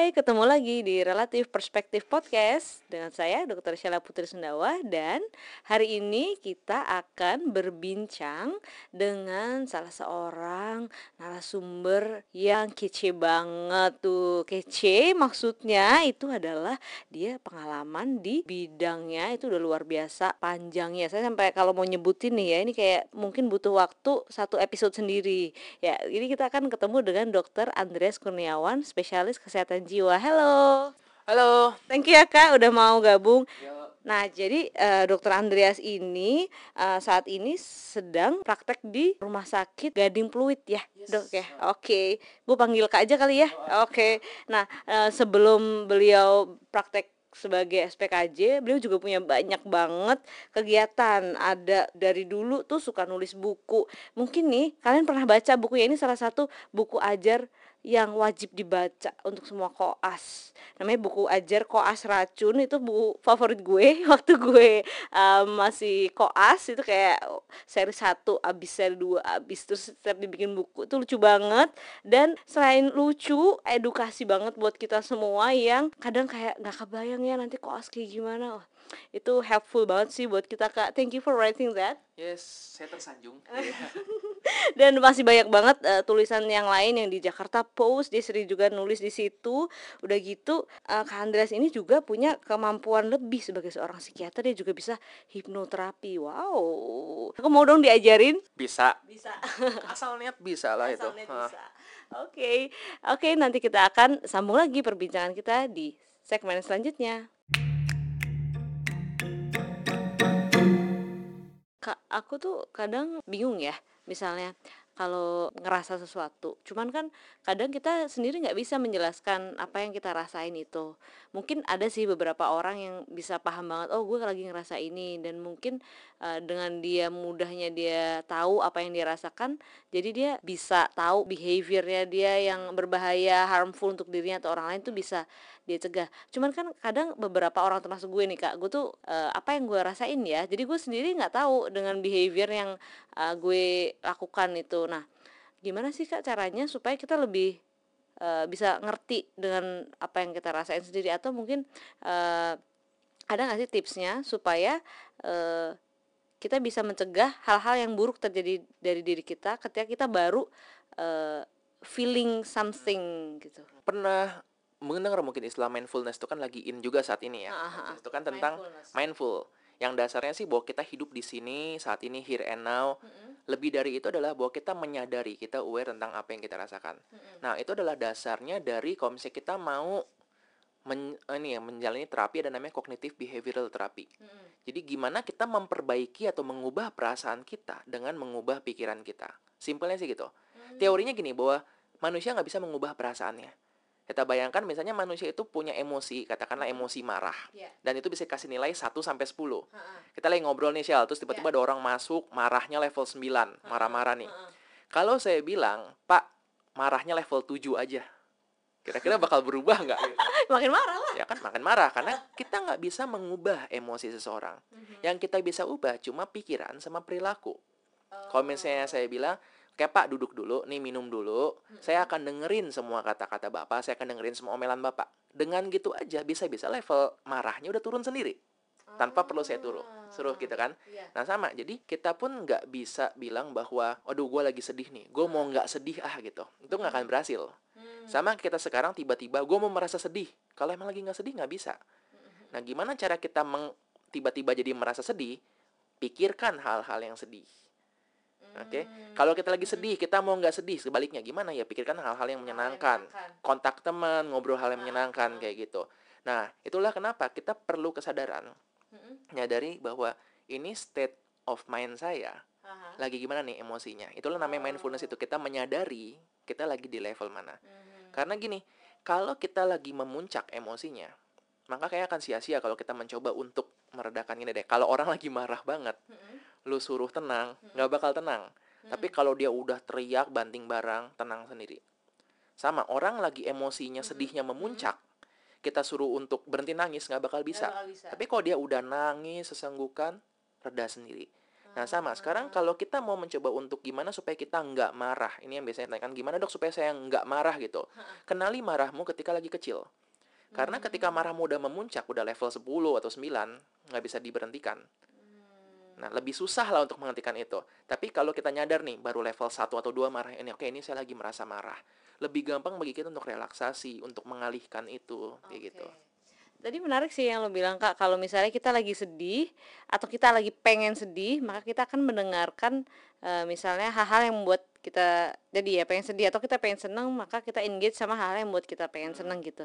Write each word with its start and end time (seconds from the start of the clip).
Hai, 0.00 0.16
ketemu 0.16 0.48
lagi 0.48 0.80
di 0.80 1.04
Relatif 1.04 1.52
Perspektif 1.52 2.08
Podcast 2.08 2.80
dengan 2.88 3.12
saya 3.12 3.44
Dr. 3.44 3.76
Sheila 3.76 4.00
Putri 4.00 4.24
Sundawa 4.24 4.80
dan 4.80 5.20
hari 5.68 6.00
ini 6.00 6.40
kita 6.40 6.88
akan 6.88 7.52
berbincang 7.52 8.56
dengan 8.88 9.68
salah 9.68 9.92
seorang 9.92 10.88
narasumber 11.20 12.24
yang 12.32 12.72
kece 12.72 13.12
banget 13.12 14.00
tuh. 14.00 14.48
Kece 14.48 15.12
maksudnya 15.12 16.00
itu 16.08 16.32
adalah 16.32 16.80
dia 17.12 17.36
pengalaman 17.36 18.24
di 18.24 18.40
bidangnya 18.40 19.36
itu 19.36 19.52
udah 19.52 19.60
luar 19.60 19.84
biasa 19.84 20.40
panjangnya. 20.40 21.12
Saya 21.12 21.28
sampai 21.28 21.52
kalau 21.52 21.76
mau 21.76 21.84
nyebutin 21.84 22.40
nih 22.40 22.48
ya 22.56 22.58
ini 22.64 22.72
kayak 22.72 23.12
mungkin 23.12 23.52
butuh 23.52 23.76
waktu 23.76 24.24
satu 24.32 24.56
episode 24.56 24.96
sendiri. 24.96 25.52
Ya, 25.84 26.00
ini 26.08 26.32
kita 26.32 26.48
akan 26.48 26.72
ketemu 26.72 27.04
dengan 27.04 27.36
Dr. 27.36 27.68
Andreas 27.76 28.16
Kurniawan, 28.16 28.80
spesialis 28.80 29.36
kesehatan 29.36 29.89
jiwa. 29.90 30.14
Halo. 30.22 30.54
Halo. 31.26 31.74
Thank 31.90 32.06
you 32.06 32.14
ya 32.14 32.22
Kak 32.22 32.54
udah 32.54 32.70
mau 32.70 33.02
gabung. 33.02 33.42
Yo. 33.58 33.74
Nah, 34.06 34.30
jadi 34.30 34.70
uh, 34.70 35.04
Dokter 35.10 35.34
Andreas 35.34 35.82
ini 35.82 36.46
uh, 36.78 37.02
saat 37.02 37.26
ini 37.26 37.58
sedang 37.58 38.38
praktek 38.46 38.78
di 38.86 39.18
Rumah 39.18 39.42
Sakit 39.42 39.92
Gading 39.92 40.30
Pluit 40.30 40.62
ya, 40.64 40.80
yes. 40.94 41.10
Dok 41.10 41.26
ya. 41.34 41.46
Oke, 41.68 41.76
okay. 41.76 42.06
gue 42.22 42.56
panggil 42.56 42.86
Kak 42.86 43.02
aja 43.02 43.18
kali 43.18 43.42
ya. 43.42 43.50
Oh, 43.50 43.84
Oke. 43.84 43.92
Okay. 43.92 44.12
Nah, 44.46 44.64
uh, 44.86 45.10
sebelum 45.10 45.90
beliau 45.90 46.56
praktek 46.70 47.10
sebagai 47.30 47.86
SPKJ 47.94 48.58
beliau 48.58 48.82
juga 48.82 48.98
punya 48.98 49.22
banyak 49.22 49.62
banget 49.62 50.18
kegiatan 50.50 51.38
ada 51.38 51.86
dari 51.94 52.26
dulu 52.26 52.66
tuh 52.66 52.82
suka 52.82 53.06
nulis 53.06 53.38
buku 53.38 53.86
mungkin 54.18 54.50
nih 54.50 54.74
kalian 54.82 55.06
pernah 55.06 55.22
baca 55.22 55.54
bukunya 55.54 55.86
ini 55.86 55.94
salah 55.94 56.18
satu 56.18 56.50
buku 56.74 56.98
ajar 56.98 57.46
yang 57.80 58.12
wajib 58.12 58.52
dibaca 58.52 59.12
untuk 59.24 59.48
semua 59.48 59.72
koas. 59.72 60.52
Namanya 60.76 61.00
buku 61.00 61.24
ajar 61.32 61.64
koas 61.64 62.04
racun 62.04 62.60
itu 62.60 62.76
buku 62.76 63.16
favorit 63.24 63.60
gue. 63.64 63.88
Waktu 64.12 64.36
gue 64.36 64.70
um, 65.12 65.56
masih 65.56 66.12
koas 66.12 66.68
itu 66.68 66.84
kayak 66.84 67.24
seri 67.64 67.92
satu 67.96 68.36
abis 68.44 68.70
seri 68.76 68.96
dua 68.96 69.24
abis 69.24 69.64
terus 69.64 69.82
setiap 69.92 70.20
dibikin 70.20 70.52
buku 70.52 70.84
itu 70.84 70.94
lucu 71.00 71.16
banget. 71.16 71.72
Dan 72.04 72.36
selain 72.44 72.92
lucu 72.92 73.56
edukasi 73.64 74.28
banget 74.28 74.60
buat 74.60 74.76
kita 74.76 75.00
semua 75.00 75.56
yang 75.56 75.88
kadang 75.96 76.28
kayak 76.28 76.60
nggak 76.60 76.76
kebayang 76.84 77.22
ya 77.24 77.34
nanti 77.40 77.56
koas 77.56 77.88
kayak 77.88 78.12
gimana. 78.12 78.60
Oh, 78.60 78.64
itu 79.14 79.40
helpful 79.40 79.88
banget 79.88 80.12
sih 80.12 80.28
buat 80.28 80.44
kita 80.44 80.68
kak. 80.68 80.92
Thank 80.92 81.16
you 81.16 81.24
for 81.24 81.32
writing 81.32 81.72
that. 81.72 81.96
Yes 82.20 82.44
saya 82.76 82.92
tersanjung 82.92 83.40
dan 84.78 84.96
masih 84.98 85.22
banyak 85.26 85.48
banget 85.50 85.76
uh, 85.84 86.02
tulisan 86.06 86.44
yang 86.46 86.66
lain 86.66 86.96
yang 86.96 87.08
di 87.10 87.18
Jakarta 87.18 87.62
Post 87.62 88.14
dia 88.14 88.22
sering 88.22 88.46
juga 88.46 88.68
nulis 88.70 89.02
di 89.02 89.10
situ. 89.12 89.66
Udah 90.00 90.18
gitu 90.20 90.64
uh, 90.88 91.02
kak 91.04 91.18
Andreas 91.20 91.50
ini 91.50 91.68
juga 91.68 92.00
punya 92.00 92.38
kemampuan 92.42 93.10
lebih 93.10 93.42
sebagai 93.42 93.70
seorang 93.70 93.98
psikiater. 93.98 94.46
Dia 94.46 94.56
juga 94.56 94.72
bisa 94.72 94.94
hipnoterapi. 95.32 96.20
Wow. 96.20 97.34
Aku 97.36 97.48
mau 97.48 97.66
dong 97.66 97.82
diajarin. 97.82 98.38
Bisa. 98.54 98.98
Bisa. 99.04 99.34
Asal 99.92 100.16
niat 100.20 100.38
bisa 100.40 100.74
lah 100.74 100.90
asal 100.90 101.12
itu. 101.14 101.26
oke. 101.26 101.30
Oke 101.30 101.56
okay. 102.10 102.58
okay, 103.06 103.32
nanti 103.38 103.62
kita 103.62 103.86
akan 103.86 104.26
sambung 104.26 104.58
lagi 104.58 104.82
perbincangan 104.82 105.30
kita 105.30 105.70
di 105.70 105.94
segmen 106.26 106.58
selanjutnya. 106.58 107.30
Kak, 111.80 111.96
aku 112.12 112.36
tuh 112.36 112.68
kadang 112.76 113.24
bingung 113.24 113.56
ya, 113.56 113.72
misalnya 114.10 114.58
kalau 115.00 115.48
ngerasa 115.56 115.96
sesuatu. 115.96 116.60
Cuman 116.60 116.92
kan 116.92 117.08
kadang 117.40 117.72
kita 117.72 118.04
sendiri 118.12 118.36
nggak 118.44 118.52
bisa 118.52 118.76
menjelaskan 118.76 119.56
apa 119.56 119.80
yang 119.80 119.96
kita 119.96 120.12
rasain 120.12 120.52
itu. 120.52 120.92
Mungkin 121.32 121.64
ada 121.64 121.88
sih 121.88 122.04
beberapa 122.04 122.52
orang 122.52 122.76
yang 122.76 122.96
bisa 123.08 123.40
paham 123.40 123.72
banget, 123.72 123.96
oh 123.96 124.04
gue 124.04 124.20
lagi 124.20 124.44
ngerasa 124.44 124.76
ini 124.76 125.16
dan 125.24 125.40
mungkin 125.40 125.80
uh, 126.20 126.36
dengan 126.44 126.84
dia 126.84 127.08
mudahnya 127.08 127.72
dia 127.72 128.20
tahu 128.28 128.60
apa 128.60 128.84
yang 128.84 128.92
dia 128.92 129.08
rasakan, 129.08 129.56
jadi 129.88 130.08
dia 130.12 130.30
bisa 130.44 130.92
tahu 130.92 131.24
behaviornya 131.24 132.04
dia 132.04 132.36
yang 132.52 132.76
berbahaya, 132.76 133.48
harmful 133.48 133.96
untuk 133.96 134.12
dirinya 134.12 134.36
atau 134.36 134.52
orang 134.52 134.76
lain 134.76 134.80
tuh 134.84 134.92
bisa 134.92 135.24
dia 135.70 135.78
cegah 135.78 136.08
cuman 136.34 136.50
kan 136.50 136.66
kadang 136.82 137.14
beberapa 137.14 137.62
orang 137.62 137.78
termasuk 137.78 138.10
gue 138.10 138.26
nih 138.26 138.38
kak 138.42 138.58
gue 138.58 138.66
tuh 138.66 138.90
uh, 139.06 139.30
apa 139.30 139.54
yang 139.54 139.70
gue 139.70 139.78
rasain 139.78 140.18
ya 140.26 140.42
jadi 140.50 140.66
gue 140.66 140.74
sendiri 140.74 141.14
nggak 141.14 141.30
tahu 141.30 141.70
dengan 141.70 142.02
behavior 142.02 142.50
yang 142.50 142.70
uh, 143.14 143.34
gue 143.38 143.94
lakukan 144.02 144.58
itu 144.58 144.89
nah 144.90 145.06
gimana 145.62 145.94
sih 145.94 146.08
kak 146.08 146.26
caranya 146.26 146.66
supaya 146.66 146.98
kita 146.98 147.14
lebih 147.14 147.62
uh, 148.18 148.44
bisa 148.50 148.82
ngerti 148.82 149.30
dengan 149.38 149.86
apa 150.02 150.24
yang 150.24 150.34
kita 150.34 150.50
rasain 150.50 150.82
sendiri 150.82 151.14
atau 151.14 151.30
mungkin 151.30 151.62
uh, 152.02 152.58
ada 153.30 153.40
nggak 153.46 153.58
sih 153.62 153.70
tipsnya 153.70 154.26
supaya 154.26 154.82
uh, 155.22 155.78
kita 156.40 156.56
bisa 156.58 156.80
mencegah 156.80 157.36
hal-hal 157.44 157.86
yang 157.86 157.92
buruk 157.92 158.16
terjadi 158.16 158.64
dari 158.80 159.04
diri 159.04 159.20
kita 159.20 159.60
ketika 159.60 159.84
kita 159.84 160.06
baru 160.08 160.48
uh, 160.96 161.44
feeling 161.84 162.42
something 162.42 163.36
gitu. 163.44 163.60
Pernah 163.84 164.40
mendengar 164.80 165.20
mungkin 165.20 165.44
istilah 165.44 165.68
mindfulness 165.68 166.16
itu 166.16 166.24
kan 166.24 166.40
lagi 166.40 166.64
in 166.64 166.80
juga 166.80 167.04
saat 167.04 167.20
ini 167.20 167.44
ya. 167.44 167.52
Aha, 167.52 168.00
itu 168.00 168.08
kan 168.08 168.24
tentang 168.24 168.56
mindful. 168.96 169.48
Yang 169.76 169.92
dasarnya 170.00 170.34
sih 170.36 170.48
bahwa 170.48 170.64
kita 170.64 170.80
hidup 170.80 171.12
di 171.12 171.20
sini 171.20 171.76
saat 171.76 172.00
ini 172.04 172.24
here 172.24 172.44
and 172.48 172.64
now. 172.64 172.96
Mm-hmm. 173.00 173.29
Lebih 173.50 173.70
dari 173.74 173.98
itu 173.98 174.06
adalah 174.06 174.38
bahwa 174.38 174.54
kita 174.54 174.72
menyadari, 174.78 175.34
kita 175.34 175.58
aware 175.66 175.90
tentang 175.90 176.14
apa 176.14 176.30
yang 176.30 176.40
kita 176.40 176.54
rasakan. 176.54 176.96
Mm-hmm. 177.02 177.36
Nah, 177.42 177.58
itu 177.58 177.70
adalah 177.74 177.98
dasarnya 177.98 178.62
dari 178.62 178.94
kalau 178.94 179.18
misalnya 179.18 179.34
kita 179.34 179.54
mau 179.58 179.98
men, 180.86 181.18
ini 181.34 181.58
ya 181.58 181.60
menjalani 181.60 182.06
terapi 182.06 182.46
ada 182.46 182.50
namanya 182.54 182.70
cognitive 182.70 183.18
behavioral 183.18 183.66
therapy. 183.66 184.06
Mm-hmm. 184.06 184.46
Jadi 184.70 184.78
gimana 184.86 185.18
kita 185.26 185.50
memperbaiki 185.50 186.30
atau 186.30 186.46
mengubah 186.46 186.94
perasaan 186.94 187.42
kita 187.42 187.82
dengan 187.90 188.14
mengubah 188.14 188.62
pikiran 188.62 189.02
kita. 189.02 189.34
Simpelnya 189.58 189.98
sih 189.98 190.06
gitu. 190.06 190.30
Mm-hmm. 190.30 190.78
Teorinya 190.78 191.12
gini 191.12 191.34
bahwa 191.34 191.66
manusia 191.98 192.30
nggak 192.32 192.46
bisa 192.46 192.62
mengubah 192.62 192.94
perasaannya 192.94 193.69
kita 194.10 194.26
bayangkan 194.26 194.66
misalnya 194.66 194.90
manusia 194.90 195.30
itu 195.30 195.46
punya 195.46 195.70
emosi, 195.70 196.26
katakanlah 196.26 196.66
emosi 196.66 196.98
marah. 197.06 197.38
Yeah. 197.54 197.70
Dan 197.78 198.02
itu 198.02 198.10
bisa 198.10 198.26
kasih 198.26 198.50
nilai 198.50 198.74
1 198.74 198.90
sampai 198.90 199.22
10. 199.22 199.38
Uh 199.38 199.70
-uh. 199.70 200.02
Kita 200.10 200.26
lagi 200.26 200.42
ngobrol 200.42 200.74
nih 200.74 200.82
Shell, 200.82 201.06
terus 201.06 201.22
tiba-tiba 201.22 201.54
yeah. 201.54 201.62
ada 201.62 201.70
orang 201.70 201.78
masuk, 201.78 202.26
marahnya 202.34 202.82
level 202.82 203.06
9, 203.06 203.70
marah-marah 203.70 204.18
nih. 204.18 204.26
Kalau 204.90 205.22
saya 205.22 205.38
bilang, 205.46 205.94
"Pak, 206.10 206.26
marahnya 206.74 207.14
level 207.14 207.46
7 207.46 207.78
aja." 207.78 208.02
Kira-kira 208.82 209.14
bakal 209.14 209.46
berubah 209.46 209.78
nggak? 209.78 210.00
Makin 210.58 210.70
marah 210.74 210.98
lah. 210.98 211.14
Ya 211.14 211.22
kan 211.28 211.38
makin 211.38 211.62
marah 211.62 211.94
karena 211.94 212.16
kita 212.34 212.58
nggak 212.58 212.80
bisa 212.82 213.06
mengubah 213.06 213.70
emosi 213.70 214.10
seseorang. 214.10 214.58
Mhm. 214.74 214.74
-huh. 214.74 215.00
Yang 215.06 215.16
kita 215.22 215.38
bisa 215.38 215.62
ubah 215.62 216.02
cuma 216.02 216.26
pikiran 216.26 216.82
sama 216.82 216.98
perilaku. 216.98 217.54
Oh. 217.54 218.26
Kalau 218.26 218.42
misalnya 218.42 218.90
saya 218.90 219.06
bilang, 219.06 219.38
Kayak 219.80 219.96
Pak 219.96 220.06
duduk 220.12 220.36
dulu, 220.36 220.60
nih 220.68 220.76
minum 220.76 221.08
dulu. 221.08 221.56
Hmm. 221.56 221.80
Saya 221.80 222.04
akan 222.04 222.20
dengerin 222.28 222.68
semua 222.68 223.00
kata-kata 223.00 223.48
Bapak, 223.48 223.80
saya 223.80 223.96
akan 223.96 224.12
dengerin 224.12 224.36
semua 224.36 224.52
omelan 224.52 224.76
Bapak. 224.84 225.08
Dengan 225.32 225.72
gitu 225.72 225.96
aja 225.96 226.20
bisa-bisa 226.20 226.68
level 226.68 227.16
marahnya 227.24 227.72
udah 227.72 227.80
turun 227.80 228.04
sendiri. 228.04 228.36
Tanpa 229.00 229.24
perlu 229.24 229.40
saya 229.40 229.56
turun, 229.56 229.80
suruh 230.12 230.36
gitu 230.36 230.52
kan. 230.52 230.76
Yeah. 230.84 231.08
Nah 231.16 231.24
sama, 231.24 231.48
jadi 231.56 231.80
kita 231.80 232.12
pun 232.12 232.44
nggak 232.44 232.68
bisa 232.68 233.16
bilang 233.16 233.56
bahwa, 233.56 233.96
aduh 234.04 234.28
gue 234.28 234.52
lagi 234.52 234.60
sedih 234.60 234.92
nih, 234.92 235.08
gue 235.08 235.24
mau 235.24 235.48
nggak 235.48 235.64
sedih 235.64 235.96
ah 236.04 236.12
gitu. 236.20 236.44
Itu 236.60 236.76
nggak 236.76 237.00
akan 237.00 237.08
berhasil. 237.08 237.48
Hmm. 237.72 238.04
Sama 238.04 238.36
kita 238.36 238.60
sekarang 238.60 238.92
tiba-tiba 238.92 239.40
gue 239.40 239.58
mau 239.64 239.72
merasa 239.72 239.96
sedih. 239.96 240.28
Kalau 240.52 240.76
emang 240.76 240.92
lagi 240.92 241.00
nggak 241.00 241.16
sedih 241.16 241.40
nggak 241.40 241.48
bisa. 241.56 241.72
Nah 242.52 242.60
gimana 242.60 242.92
cara 243.00 243.16
kita 243.16 243.40
tiba-tiba 244.12 244.52
jadi 244.52 244.76
merasa 244.76 245.00
sedih? 245.00 245.40
Pikirkan 245.96 246.60
hal-hal 246.60 247.00
yang 247.00 247.16
sedih 247.16 247.48
Oke, 248.58 248.82
okay? 248.82 248.84
Kalau 249.14 249.32
kita 249.32 249.54
lagi 249.54 249.62
sedih, 249.62 249.94
kita 249.94 250.18
mau 250.18 250.34
nggak 250.34 250.50
sedih, 250.50 250.82
sebaliknya 250.82 251.22
gimana 251.22 251.54
ya? 251.54 251.62
Pikirkan 251.62 251.98
hal-hal 252.02 252.26
yang 252.26 252.42
menyenangkan, 252.42 253.06
kontak 253.46 253.78
teman, 253.86 254.26
ngobrol 254.26 254.58
hal 254.58 254.74
yang 254.74 254.82
menyenangkan 254.82 255.38
kayak 255.38 255.70
gitu. 255.70 255.86
Nah, 256.26 256.50
itulah 256.66 256.90
kenapa 256.90 257.30
kita 257.30 257.54
perlu 257.54 257.94
kesadaran, 257.94 258.50
nyadari 259.30 259.78
bahwa 259.78 260.12
ini 260.50 260.74
state 260.74 261.14
of 261.46 261.62
mind 261.70 261.94
saya, 261.96 262.34
lagi 262.98 263.22
gimana 263.22 263.40
nih 263.46 263.62
emosinya. 263.62 264.10
Itulah 264.18 264.36
namanya 264.36 264.70
mindfulness 264.70 265.06
itu 265.06 265.14
kita 265.14 265.38
menyadari 265.38 266.18
kita 266.44 266.66
lagi 266.66 266.90
di 266.90 266.98
level 266.98 267.30
mana. 267.30 267.54
Hmm. 267.54 268.10
Karena 268.10 268.34
gini, 268.34 268.58
kalau 269.06 269.38
kita 269.38 269.62
lagi 269.64 269.94
memuncak 269.94 270.50
emosinya, 270.50 271.08
maka 271.70 271.86
kayak 271.86 272.10
akan 272.10 272.20
sia-sia 272.20 272.58
kalau 272.58 272.74
kita 272.74 272.90
mencoba 272.90 273.30
untuk 273.30 273.86
meredakan 273.94 274.42
ini 274.42 274.50
deh. 274.50 274.66
Kalau 274.66 274.90
orang 274.90 275.06
lagi 275.06 275.30
marah 275.30 275.62
banget, 275.62 275.94
lu 276.68 276.82
suruh 276.82 277.08
tenang 277.08 277.56
nggak 277.72 277.88
bakal 277.88 278.12
tenang 278.12 278.48
hmm. 278.48 278.90
tapi 278.92 279.06
kalau 279.08 279.32
dia 279.32 279.48
udah 279.48 279.80
teriak 279.80 280.28
banting 280.28 280.68
barang 280.68 281.16
tenang 281.16 281.48
sendiri 281.48 281.80
sama 282.56 282.84
orang 282.92 283.20
lagi 283.20 283.48
emosinya 283.48 284.04
sedihnya 284.04 284.44
memuncak 284.44 285.00
kita 285.60 285.84
suruh 285.84 286.16
untuk 286.16 286.44
berhenti 286.48 286.72
nangis 286.72 287.04
nggak 287.08 287.28
bakal 287.28 287.40
bisa. 287.44 287.68
bakal 287.68 287.86
bisa 287.88 288.08
tapi 288.12 288.24
kalau 288.28 288.42
dia 288.44 288.56
udah 288.56 288.80
nangis 288.80 289.48
sesenggukan 289.52 290.20
reda 290.60 290.88
sendiri 290.88 291.28
Nah 291.70 291.86
sama 291.86 292.10
sekarang 292.18 292.50
kalau 292.50 292.74
kita 292.74 292.98
mau 292.98 293.14
mencoba 293.14 293.46
untuk 293.54 293.78
gimana 293.78 294.10
supaya 294.10 294.34
kita 294.34 294.58
nggak 294.58 294.90
marah, 294.90 295.30
ini 295.46 295.58
yang 295.58 295.64
biasanya 295.66 295.94
tanyakan 295.94 296.12
gimana 296.18 296.36
dok 296.42 296.50
supaya 296.50 296.74
saya 296.74 296.90
nggak 296.90 297.22
marah 297.30 297.54
gitu. 297.62 297.86
Kenali 298.26 298.58
marahmu 298.58 299.06
ketika 299.06 299.30
lagi 299.30 299.46
kecil. 299.46 299.86
Karena 300.50 300.82
ketika 300.82 301.14
marahmu 301.14 301.46
udah 301.46 301.62
memuncak, 301.62 302.10
udah 302.10 302.26
level 302.26 302.50
10 302.50 302.98
atau 302.98 303.06
9, 303.06 303.94
nggak 303.94 304.02
bisa 304.02 304.18
diberhentikan. 304.18 304.82
Nah, 306.00 306.08
lebih 306.08 306.32
susah 306.32 306.64
lah 306.72 306.88
untuk 306.88 306.96
menghentikan 306.96 307.36
itu. 307.36 307.60
Tapi 307.84 308.08
kalau 308.08 308.32
kita 308.32 308.48
nyadar 308.48 308.80
nih, 308.80 308.96
baru 308.96 309.20
level 309.20 309.52
1 309.52 309.76
atau 309.76 309.92
2 309.92 310.08
marah 310.08 310.32
ini, 310.32 310.50
oke 310.50 310.64
ini 310.64 310.80
saya 310.80 311.04
lagi 311.04 311.12
merasa 311.12 311.44
marah. 311.44 311.76
Lebih 312.24 312.56
gampang 312.56 312.80
bagi 312.80 312.96
kita 312.96 313.12
untuk 313.12 313.28
relaksasi, 313.28 314.00
untuk 314.00 314.24
mengalihkan 314.24 314.88
itu, 314.88 315.36
kayak 315.44 315.60
gitu. 315.72 315.86
Tadi 316.60 316.76
menarik 316.76 317.08
sih 317.08 317.24
yang 317.24 317.40
lo 317.40 317.48
bilang 317.48 317.80
kak, 317.80 317.96
kalau 317.96 318.20
misalnya 318.20 318.52
kita 318.52 318.68
lagi 318.68 318.92
sedih 318.92 319.48
atau 319.88 320.04
kita 320.04 320.28
lagi 320.28 320.52
pengen 320.52 320.92
sedih, 320.92 321.40
maka 321.40 321.64
kita 321.64 321.88
akan 321.88 322.04
mendengarkan 322.04 322.84
uh, 323.24 323.48
misalnya 323.48 323.88
hal-hal 323.88 324.28
yang 324.28 324.36
membuat 324.36 324.60
kita 324.84 325.36
jadi 325.52 325.80
ya 325.80 325.84
pengen 325.88 326.04
sedih 326.04 326.28
atau 326.28 326.36
kita 326.36 326.60
pengen 326.60 326.76
seneng, 326.76 327.08
maka 327.16 327.40
kita 327.40 327.64
engage 327.64 327.96
sama 327.96 328.12
hal-hal 328.12 328.44
yang 328.44 328.48
membuat 328.52 328.68
kita 328.68 328.92
pengen 328.92 329.16
seneng 329.16 329.40
gitu. 329.40 329.64